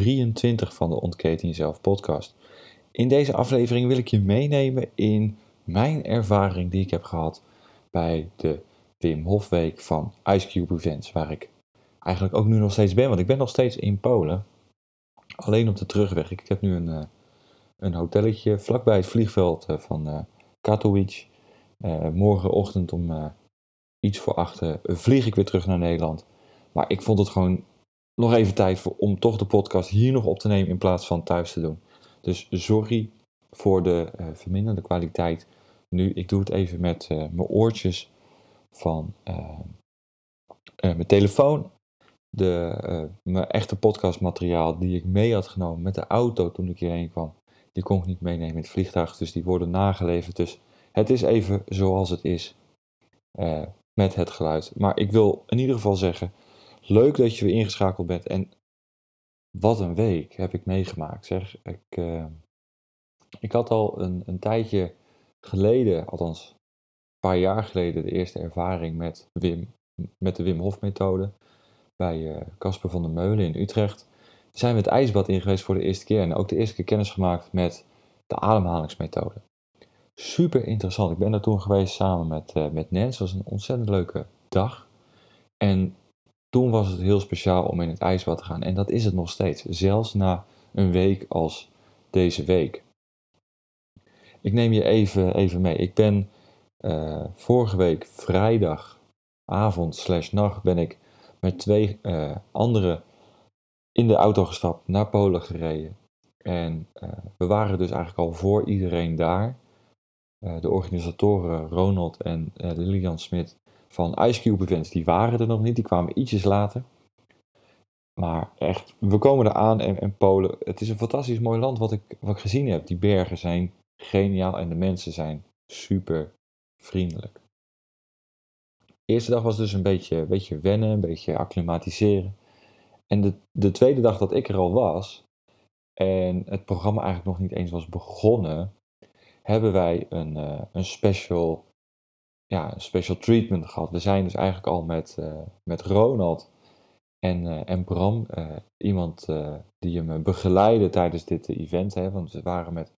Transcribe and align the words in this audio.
23 0.00 0.74
van 0.74 0.90
de 0.90 1.00
Ontketen 1.00 1.48
Jezelf 1.48 1.80
podcast. 1.80 2.34
In 2.90 3.08
deze 3.08 3.32
aflevering 3.32 3.86
wil 3.86 3.96
ik 3.96 4.08
je 4.08 4.20
meenemen 4.20 4.88
in 4.94 5.38
mijn 5.64 6.04
ervaring 6.04 6.70
die 6.70 6.80
ik 6.80 6.90
heb 6.90 7.02
gehad 7.02 7.42
bij 7.90 8.28
de 8.36 8.60
Wim 8.98 9.24
Hof 9.24 9.48
Week 9.48 9.80
van 9.80 10.12
Ice 10.24 10.48
Cube 10.48 10.74
Events, 10.74 11.12
waar 11.12 11.30
ik 11.30 11.48
eigenlijk 11.98 12.34
ook 12.34 12.46
nu 12.46 12.58
nog 12.58 12.72
steeds 12.72 12.94
ben, 12.94 13.08
want 13.08 13.20
ik 13.20 13.26
ben 13.26 13.38
nog 13.38 13.48
steeds 13.48 13.76
in 13.76 14.00
Polen. 14.00 14.46
Alleen 15.36 15.68
op 15.68 15.76
de 15.76 15.86
terugweg. 15.86 16.30
Ik 16.30 16.48
heb 16.48 16.60
nu 16.60 16.74
een, 16.74 16.88
uh, 16.88 17.02
een 17.78 17.94
hotelletje 17.94 18.58
vlakbij 18.58 18.96
het 18.96 19.06
vliegveld 19.06 19.66
uh, 19.70 19.78
van 19.78 20.08
uh, 20.08 20.18
Katowice. 20.60 21.24
morgenochtend 22.12 22.92
om 22.92 23.32
iets 24.00 24.18
voor 24.18 24.34
achter 24.34 24.80
vlieg 24.82 25.26
ik 25.26 25.34
weer 25.34 25.44
terug 25.44 25.66
naar 25.66 25.78
Nederland. 25.78 26.26
Maar 26.72 26.90
ik 26.90 27.02
vond 27.02 27.18
het 27.18 27.28
gewoon 27.28 27.64
nog 28.14 28.32
even 28.32 28.54
tijd 28.54 28.78
voor, 28.78 28.94
om 28.98 29.18
toch 29.18 29.36
de 29.36 29.46
podcast 29.46 29.88
hier 29.88 30.12
nog 30.12 30.24
op 30.24 30.38
te 30.38 30.48
nemen 30.48 30.68
in 30.68 30.78
plaats 30.78 31.06
van 31.06 31.22
thuis 31.22 31.52
te 31.52 31.60
doen. 31.60 31.80
Dus 32.20 32.46
sorry 32.50 33.10
voor 33.50 33.82
de 33.82 34.12
uh, 34.20 34.26
verminderde 34.32 34.82
kwaliteit. 34.82 35.46
Nu, 35.88 36.10
ik 36.10 36.28
doe 36.28 36.40
het 36.40 36.50
even 36.50 36.80
met 36.80 37.08
uh, 37.12 37.18
mijn 37.18 37.48
oortjes 37.48 38.10
van 38.70 39.14
uh, 39.28 39.60
mijn 40.76 41.06
telefoon. 41.06 41.70
De, 42.36 43.08
mijn 43.22 43.46
echte 43.46 43.76
podcastmateriaal 43.76 44.78
die 44.78 44.96
ik 44.96 45.04
mee 45.04 45.34
had 45.34 45.48
genomen 45.48 45.82
met 45.82 45.94
de 45.94 46.06
auto 46.06 46.50
toen 46.50 46.68
ik 46.68 46.78
hierheen 46.78 47.10
kwam. 47.10 47.34
Die 47.72 47.82
kon 47.82 47.98
ik 47.98 48.06
niet 48.06 48.20
meenemen 48.20 48.54
in 48.54 48.56
het 48.56 48.68
vliegtuig, 48.68 49.16
dus 49.16 49.32
die 49.32 49.44
worden 49.44 49.70
nageleverd. 49.70 50.36
Dus 50.36 50.60
het 50.92 51.10
is 51.10 51.22
even 51.22 51.62
zoals 51.66 52.10
het 52.10 52.24
is 52.24 52.54
met 54.00 54.14
het 54.14 54.30
geluid. 54.30 54.72
Maar 54.76 54.98
ik 54.98 55.10
wil 55.10 55.42
in 55.46 55.58
ieder 55.58 55.74
geval 55.74 55.96
zeggen, 55.96 56.32
Leuk 56.84 57.16
dat 57.16 57.36
je 57.36 57.44
weer 57.44 57.54
ingeschakeld 57.54 58.06
bent. 58.06 58.26
En 58.26 58.50
wat 59.58 59.80
een 59.80 59.94
week 59.94 60.32
heb 60.32 60.54
ik 60.54 60.64
meegemaakt. 60.64 61.26
Zeg. 61.26 61.62
Ik, 61.62 61.96
uh, 61.98 62.26
ik 63.40 63.52
had 63.52 63.70
al 63.70 64.00
een, 64.00 64.22
een 64.26 64.38
tijdje 64.38 64.94
geleden, 65.40 66.06
althans 66.06 66.50
een 66.50 67.28
paar 67.28 67.38
jaar 67.38 67.64
geleden, 67.64 68.02
de 68.02 68.12
eerste 68.12 68.38
ervaring 68.38 68.96
met, 68.96 69.28
Wim, 69.32 69.74
met 70.18 70.36
de 70.36 70.42
Wim 70.42 70.58
Hof 70.58 70.80
methode. 70.80 71.30
Bij 71.96 72.34
eh, 72.34 72.46
Casper 72.58 72.90
van 72.90 73.02
der 73.02 73.10
Meulen 73.10 73.44
in 73.44 73.60
Utrecht. 73.60 74.08
Zijn 74.52 74.72
we 74.74 74.80
het 74.80 74.88
ijsbad 74.88 75.28
in 75.28 75.40
geweest 75.40 75.64
voor 75.64 75.74
de 75.74 75.82
eerste 75.82 76.04
keer. 76.04 76.20
En 76.20 76.34
ook 76.34 76.48
de 76.48 76.56
eerste 76.56 76.74
keer 76.74 76.84
kennis 76.84 77.10
gemaakt 77.10 77.52
met 77.52 77.84
de 78.26 78.36
ademhalingsmethode. 78.36 79.40
Super 80.14 80.66
interessant. 80.66 81.12
Ik 81.12 81.18
ben 81.18 81.30
daar 81.30 81.40
toen 81.40 81.60
geweest 81.60 81.94
samen 81.94 82.26
met, 82.26 82.52
uh, 82.56 82.70
met 82.70 82.90
Nens. 82.90 83.18
Het 83.18 83.30
was 83.30 83.32
een 83.32 83.46
ontzettend 83.52 83.88
leuke 83.88 84.26
dag. 84.48 84.88
En 85.56 85.96
toen 86.52 86.70
was 86.70 86.88
het 86.88 87.00
heel 87.00 87.20
speciaal 87.20 87.64
om 87.64 87.80
in 87.80 87.88
het 87.88 87.98
ijsbad 87.98 88.38
te 88.38 88.44
gaan. 88.44 88.62
En 88.62 88.74
dat 88.74 88.90
is 88.90 89.04
het 89.04 89.14
nog 89.14 89.30
steeds, 89.30 89.64
zelfs 89.64 90.14
na 90.14 90.44
een 90.72 90.92
week 90.92 91.26
als 91.28 91.70
deze 92.10 92.44
week. 92.44 92.82
Ik 94.40 94.52
neem 94.52 94.72
je 94.72 94.84
even, 94.84 95.34
even 95.34 95.60
mee. 95.60 95.76
Ik 95.76 95.94
ben 95.94 96.30
uh, 96.80 97.24
vorige 97.34 97.76
week 97.76 98.06
vrijdagavond 98.06 99.96
slash 99.96 100.30
nacht 100.30 100.62
ben 100.62 100.78
ik 100.78 100.98
met 101.40 101.58
twee 101.58 101.98
uh, 102.02 102.36
anderen 102.50 103.02
in 103.92 104.08
de 104.08 104.14
auto 104.14 104.44
gestapt 104.44 104.88
naar 104.88 105.08
Polen 105.08 105.42
gereden. 105.42 105.96
En 106.36 106.88
uh, 106.94 107.10
we 107.36 107.46
waren 107.46 107.78
dus 107.78 107.90
eigenlijk 107.90 108.18
al 108.18 108.32
voor 108.32 108.68
iedereen 108.68 109.16
daar. 109.16 109.60
de 110.60 110.70
organisatoren 110.70 111.68
Ronald 111.68 112.22
en 112.22 112.52
Lilian 112.54 113.18
Smit 113.18 113.60
van 113.92 114.24
Ice 114.24 114.40
Cube 114.40 114.64
Events, 114.64 114.90
die 114.90 115.04
waren 115.04 115.40
er 115.40 115.46
nog 115.46 115.60
niet, 115.60 115.74
die 115.74 115.84
kwamen 115.84 116.18
ietsjes 116.18 116.44
later. 116.44 116.82
Maar 118.20 118.50
echt, 118.58 118.94
we 118.98 119.18
komen 119.18 119.46
eraan 119.46 119.80
en, 119.80 120.00
en 120.00 120.16
Polen, 120.16 120.56
het 120.58 120.80
is 120.80 120.88
een 120.88 120.98
fantastisch 120.98 121.38
mooi 121.38 121.60
land 121.60 121.78
wat 121.78 121.92
ik, 121.92 122.16
wat 122.20 122.36
ik 122.36 122.42
gezien 122.42 122.68
heb. 122.68 122.86
Die 122.86 122.96
bergen 122.96 123.38
zijn 123.38 123.72
geniaal 124.02 124.58
en 124.58 124.68
de 124.68 124.74
mensen 124.74 125.12
zijn 125.12 125.44
super 125.72 126.32
vriendelijk. 126.82 127.40
De 128.86 129.12
eerste 129.12 129.30
dag 129.30 129.42
was 129.42 129.56
dus 129.56 129.72
een 129.72 129.82
beetje, 129.82 130.24
beetje 130.24 130.58
wennen, 130.58 130.88
een 130.88 131.00
beetje 131.00 131.38
acclimatiseren. 131.38 132.36
En 133.06 133.20
de, 133.20 133.34
de 133.58 133.70
tweede 133.70 134.00
dag 134.00 134.18
dat 134.18 134.32
ik 134.32 134.48
er 134.48 134.56
al 134.56 134.72
was, 134.72 135.24
en 136.00 136.42
het 136.46 136.64
programma 136.64 137.02
eigenlijk 137.02 137.38
nog 137.38 137.48
niet 137.48 137.58
eens 137.58 137.70
was 137.70 137.86
begonnen, 137.86 138.72
hebben 139.42 139.72
wij 139.72 140.06
een, 140.08 140.36
uh, 140.36 140.62
een 140.72 140.84
special 140.84 141.64
ja, 142.52 142.74
special 142.76 143.16
treatment 143.16 143.66
gehad. 143.66 143.90
We 143.90 143.98
zijn 143.98 144.24
dus 144.24 144.34
eigenlijk 144.34 144.66
al 144.66 144.82
met, 144.82 145.16
uh, 145.20 145.42
met 145.70 145.82
Ronald 145.82 146.50
en, 147.18 147.44
uh, 147.44 147.60
en 147.64 147.84
Bram, 147.84 148.26
uh, 148.34 148.56
iemand 148.76 149.26
die 149.78 150.02
hem 150.02 150.22
begeleidde 150.22 150.88
tijdens 150.88 151.24
dit 151.24 151.48
event. 151.48 151.94
Hè, 151.94 152.10
want 152.10 152.32
we 152.32 152.42
waren 152.42 152.72
met 152.72 152.92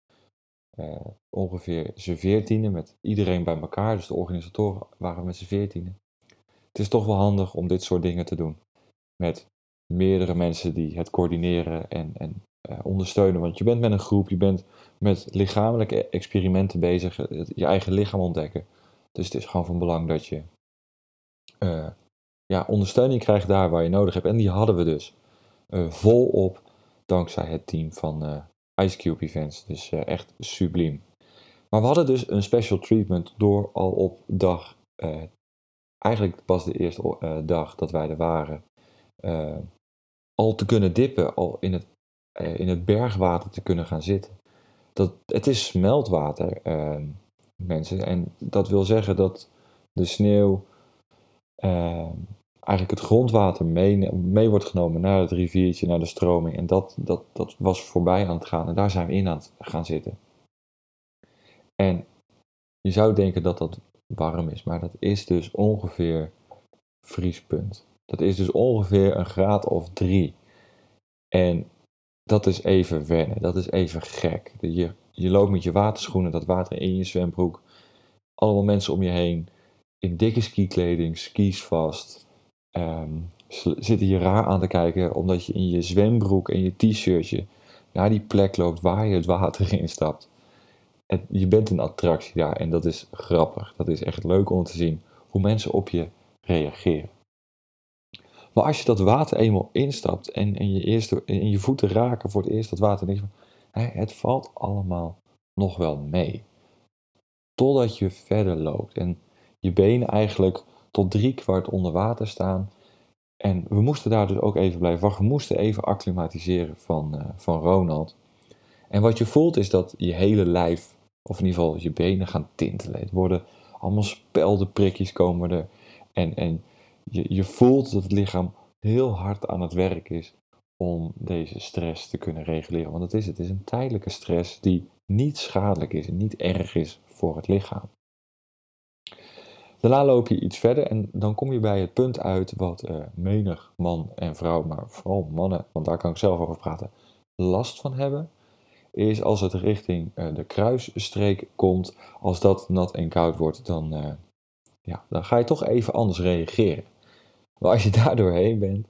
ongeveer 1.36 1.90
z'n 1.94 2.14
veertienen, 2.14 2.72
met 2.72 2.96
iedereen 3.00 3.44
bij 3.44 3.60
elkaar. 3.60 3.96
Dus 3.96 4.06
de 4.06 4.14
organisatoren 4.14 4.86
waren 4.98 5.24
met 5.24 5.36
z'n 5.36 5.44
veertienen. 5.44 5.98
Het 6.68 6.78
is 6.78 6.88
toch 6.88 7.06
wel 7.06 7.16
handig 7.16 7.54
om 7.54 7.66
dit 7.66 7.82
soort 7.82 8.02
dingen 8.02 8.24
te 8.24 8.36
doen. 8.36 8.56
Met 9.22 9.46
meerdere 9.92 10.34
mensen 10.34 10.74
die 10.74 10.96
het 10.96 11.10
coördineren 11.10 11.90
en, 11.90 12.12
en 12.14 12.42
ondersteunen. 12.82 13.40
Want 13.40 13.58
je 13.58 13.64
bent 13.64 13.80
met 13.80 13.92
een 13.92 13.98
groep, 13.98 14.28
je 14.28 14.36
bent 14.36 14.64
met 14.98 15.28
lichamelijke 15.30 16.08
experimenten 16.08 16.80
bezig, 16.80 17.16
je 17.54 17.66
eigen 17.66 17.92
lichaam 17.92 18.20
ontdekken. 18.20 18.66
Dus 19.14 19.24
het 19.24 19.34
is 19.34 19.46
gewoon 19.46 19.66
van 19.66 19.78
belang 19.78 20.08
dat 20.08 20.26
je 20.26 20.42
uh, 21.58 21.90
ja, 22.46 22.64
ondersteuning 22.68 23.20
krijgt 23.20 23.48
daar 23.48 23.70
waar 23.70 23.82
je 23.82 23.88
nodig 23.88 24.14
hebt. 24.14 24.26
En 24.26 24.36
die 24.36 24.50
hadden 24.50 24.76
we 24.76 24.84
dus 24.84 25.14
uh, 25.68 25.90
volop 25.90 26.62
dankzij 27.06 27.46
het 27.46 27.66
team 27.66 27.92
van 27.92 28.24
uh, 28.24 28.44
Ice 28.82 28.96
Cube 28.96 29.24
Events. 29.24 29.66
Dus 29.66 29.90
echt 29.90 30.34
subliem. 30.38 31.02
Maar 31.68 31.80
we 31.80 31.86
hadden 31.86 32.06
dus 32.06 32.28
een 32.28 32.42
special 32.42 32.78
treatment 32.78 33.34
door 33.36 33.70
al 33.72 33.90
op 33.90 34.18
dag, 34.26 34.76
eigenlijk 35.98 36.44
pas 36.44 36.64
de 36.64 36.72
eerste 36.72 37.42
dag 37.44 37.74
dat 37.74 37.90
wij 37.90 38.08
er 38.10 38.16
waren, 38.16 38.64
al 40.34 40.54
te 40.54 40.66
kunnen 40.66 40.92
dippen, 40.92 41.34
al 41.34 41.56
in 41.60 41.72
het, 41.72 41.86
in 42.58 42.68
het 42.68 42.84
bergwater 42.84 43.50
te 43.50 43.62
kunnen 43.62 43.86
gaan 43.86 44.02
zitten. 44.02 44.38
Dat, 44.92 45.12
het 45.26 45.46
is 45.46 45.66
smeltwater. 45.66 46.60
Mensen. 47.56 48.06
En 48.06 48.34
dat 48.38 48.68
wil 48.68 48.84
zeggen 48.84 49.16
dat 49.16 49.50
de 49.92 50.04
sneeuw 50.04 50.64
uh, 51.64 52.10
eigenlijk 52.60 52.90
het 52.90 53.08
grondwater 53.08 53.66
mee, 53.66 54.12
mee 54.12 54.48
wordt 54.50 54.64
genomen 54.64 55.00
naar 55.00 55.20
het 55.20 55.30
riviertje, 55.30 55.86
naar 55.86 55.98
de 55.98 56.06
stroming. 56.06 56.56
En 56.56 56.66
dat, 56.66 56.96
dat, 56.98 57.24
dat 57.32 57.56
was 57.58 57.84
voorbij 57.84 58.28
aan 58.28 58.36
het 58.36 58.46
gaan. 58.46 58.68
En 58.68 58.74
daar 58.74 58.90
zijn 58.90 59.06
we 59.06 59.12
in 59.12 59.28
aan 59.28 59.36
het 59.36 59.52
gaan 59.58 59.84
zitten. 59.84 60.18
En 61.74 62.04
je 62.80 62.90
zou 62.90 63.14
denken 63.14 63.42
dat 63.42 63.58
dat 63.58 63.80
warm 64.14 64.48
is, 64.48 64.62
maar 64.64 64.80
dat 64.80 64.96
is 64.98 65.26
dus 65.26 65.50
ongeveer 65.50 66.32
vriespunt. 67.06 67.86
Dat 68.04 68.20
is 68.20 68.36
dus 68.36 68.50
ongeveer 68.50 69.16
een 69.16 69.26
graad 69.26 69.68
of 69.68 69.90
drie. 69.90 70.34
En 71.28 71.70
dat 72.24 72.46
is 72.46 72.62
even 72.62 73.06
wennen, 73.06 73.40
dat 73.40 73.56
is 73.56 73.70
even 73.70 74.02
gek. 74.02 74.52
Je 74.60 74.90
je 75.14 75.30
loopt 75.30 75.50
met 75.50 75.62
je 75.62 75.72
waterschoenen, 75.72 76.30
dat 76.30 76.44
water 76.44 76.80
in 76.80 76.96
je 76.96 77.04
zwembroek. 77.04 77.62
Allemaal 78.34 78.62
mensen 78.62 78.92
om 78.92 79.02
je 79.02 79.10
heen. 79.10 79.48
In 79.98 80.16
dikke 80.16 80.40
skikleding, 80.40 81.18
skis 81.18 81.64
vast. 81.64 82.26
Um, 82.72 83.30
zitten 83.78 84.06
je 84.06 84.18
raar 84.18 84.46
aan 84.46 84.60
te 84.60 84.66
kijken 84.66 85.14
omdat 85.14 85.44
je 85.44 85.52
in 85.52 85.68
je 85.68 85.82
zwembroek 85.82 86.48
en 86.48 86.62
je 86.62 86.76
t-shirtje 86.76 87.44
naar 87.92 88.08
die 88.08 88.20
plek 88.20 88.56
loopt 88.56 88.80
waar 88.80 89.06
je 89.06 89.14
het 89.14 89.26
water 89.26 89.72
in 89.80 89.88
stapt. 89.88 90.28
En 91.06 91.26
je 91.28 91.46
bent 91.46 91.70
een 91.70 91.80
attractie 91.80 92.34
daar 92.34 92.56
en 92.56 92.70
dat 92.70 92.84
is 92.84 93.06
grappig. 93.12 93.74
Dat 93.76 93.88
is 93.88 94.02
echt 94.02 94.24
leuk 94.24 94.50
om 94.50 94.64
te 94.64 94.76
zien 94.76 95.02
hoe 95.28 95.40
mensen 95.40 95.72
op 95.72 95.88
je 95.88 96.06
reageren. 96.40 97.08
Maar 98.54 98.64
als 98.64 98.78
je 98.78 98.84
dat 98.84 98.98
water 98.98 99.36
eenmaal 99.36 99.68
instapt 99.72 100.30
en, 100.30 100.56
en, 100.56 100.72
je, 100.72 100.80
eerste, 100.80 101.22
en 101.26 101.50
je 101.50 101.58
voeten 101.58 101.88
raken 101.88 102.30
voor 102.30 102.42
het 102.42 102.50
eerst 102.50 102.70
dat 102.70 102.78
water, 102.78 103.22
hé, 103.70 103.82
het 103.82 104.12
valt 104.12 104.50
allemaal 104.54 105.18
nog 105.54 105.76
wel 105.76 105.96
mee. 105.96 106.42
Totdat 107.54 107.98
je 107.98 108.10
verder 108.10 108.56
loopt 108.56 108.98
en 108.98 109.18
je 109.58 109.72
benen 109.72 110.08
eigenlijk 110.08 110.64
tot 110.90 111.10
drie 111.10 111.34
kwart 111.34 111.68
onder 111.68 111.92
water 111.92 112.28
staan. 112.28 112.70
En 113.36 113.64
we 113.68 113.80
moesten 113.80 114.10
daar 114.10 114.26
dus 114.26 114.38
ook 114.38 114.56
even 114.56 114.78
blijven 114.78 115.02
wachten. 115.02 115.24
We 115.24 115.30
moesten 115.30 115.58
even 115.58 115.82
acclimatiseren 115.82 116.76
van, 116.76 117.14
uh, 117.14 117.24
van 117.36 117.60
Ronald. 117.60 118.16
En 118.88 119.02
wat 119.02 119.18
je 119.18 119.26
voelt 119.26 119.56
is 119.56 119.70
dat 119.70 119.94
je 119.96 120.12
hele 120.12 120.46
lijf, 120.46 120.94
of 121.22 121.38
in 121.38 121.46
ieder 121.46 121.60
geval 121.60 121.78
je 121.78 121.90
benen 121.90 122.26
gaan 122.26 122.48
tintelen. 122.54 123.00
Het 123.00 123.10
worden 123.10 123.42
allemaal 123.78 124.02
speldenprikjes 124.02 125.12
komen 125.12 125.50
er. 125.50 125.66
En, 126.12 126.34
en 126.36 126.62
je, 127.10 127.34
je 127.34 127.44
voelt 127.44 127.92
dat 127.92 128.02
het 128.02 128.12
lichaam 128.12 128.54
heel 128.80 129.10
hard 129.10 129.46
aan 129.46 129.60
het 129.60 129.72
werk 129.72 130.10
is 130.10 130.34
om 130.76 131.12
deze 131.14 131.60
stress 131.60 132.08
te 132.08 132.18
kunnen 132.18 132.42
reguleren. 132.42 132.90
Want 132.90 133.02
het 133.02 133.14
is, 133.14 133.26
het 133.26 133.38
is 133.38 133.48
een 133.48 133.64
tijdelijke 133.64 134.10
stress 134.10 134.60
die 134.60 134.88
niet 135.06 135.38
schadelijk 135.38 135.92
is 135.92 136.08
en 136.08 136.16
niet 136.16 136.36
erg 136.36 136.74
is 136.74 137.00
voor 137.04 137.36
het 137.36 137.48
lichaam. 137.48 137.88
Daarna 139.80 140.04
loop 140.04 140.28
je 140.28 140.40
iets 140.40 140.58
verder 140.58 140.86
en 140.86 141.08
dan 141.12 141.34
kom 141.34 141.52
je 141.52 141.60
bij 141.60 141.80
het 141.80 141.92
punt 141.92 142.20
uit 142.20 142.52
wat 142.56 142.88
uh, 142.88 142.96
menig 143.14 143.72
man 143.76 144.10
en 144.14 144.36
vrouw, 144.36 144.62
maar 144.62 144.84
vooral 144.86 145.28
mannen, 145.32 145.66
want 145.72 145.86
daar 145.86 145.98
kan 145.98 146.10
ik 146.10 146.16
zelf 146.16 146.40
over 146.40 146.56
praten, 146.56 146.90
last 147.34 147.80
van 147.80 147.94
hebben. 147.94 148.30
Is 148.90 149.22
als 149.22 149.40
het 149.40 149.52
richting 149.52 150.10
uh, 150.14 150.34
de 150.34 150.44
kruisstreek 150.44 151.46
komt, 151.56 151.96
als 152.20 152.40
dat 152.40 152.68
nat 152.68 152.94
en 152.94 153.08
koud 153.08 153.36
wordt, 153.36 153.66
dan, 153.66 153.94
uh, 153.94 154.12
ja, 154.82 155.04
dan 155.08 155.24
ga 155.24 155.36
je 155.36 155.44
toch 155.44 155.64
even 155.64 155.92
anders 155.92 156.20
reageren. 156.20 156.84
Maar 157.60 157.70
als 157.70 157.82
je 157.82 157.90
daar 158.02 158.16
doorheen 158.16 158.58
bent 158.58 158.88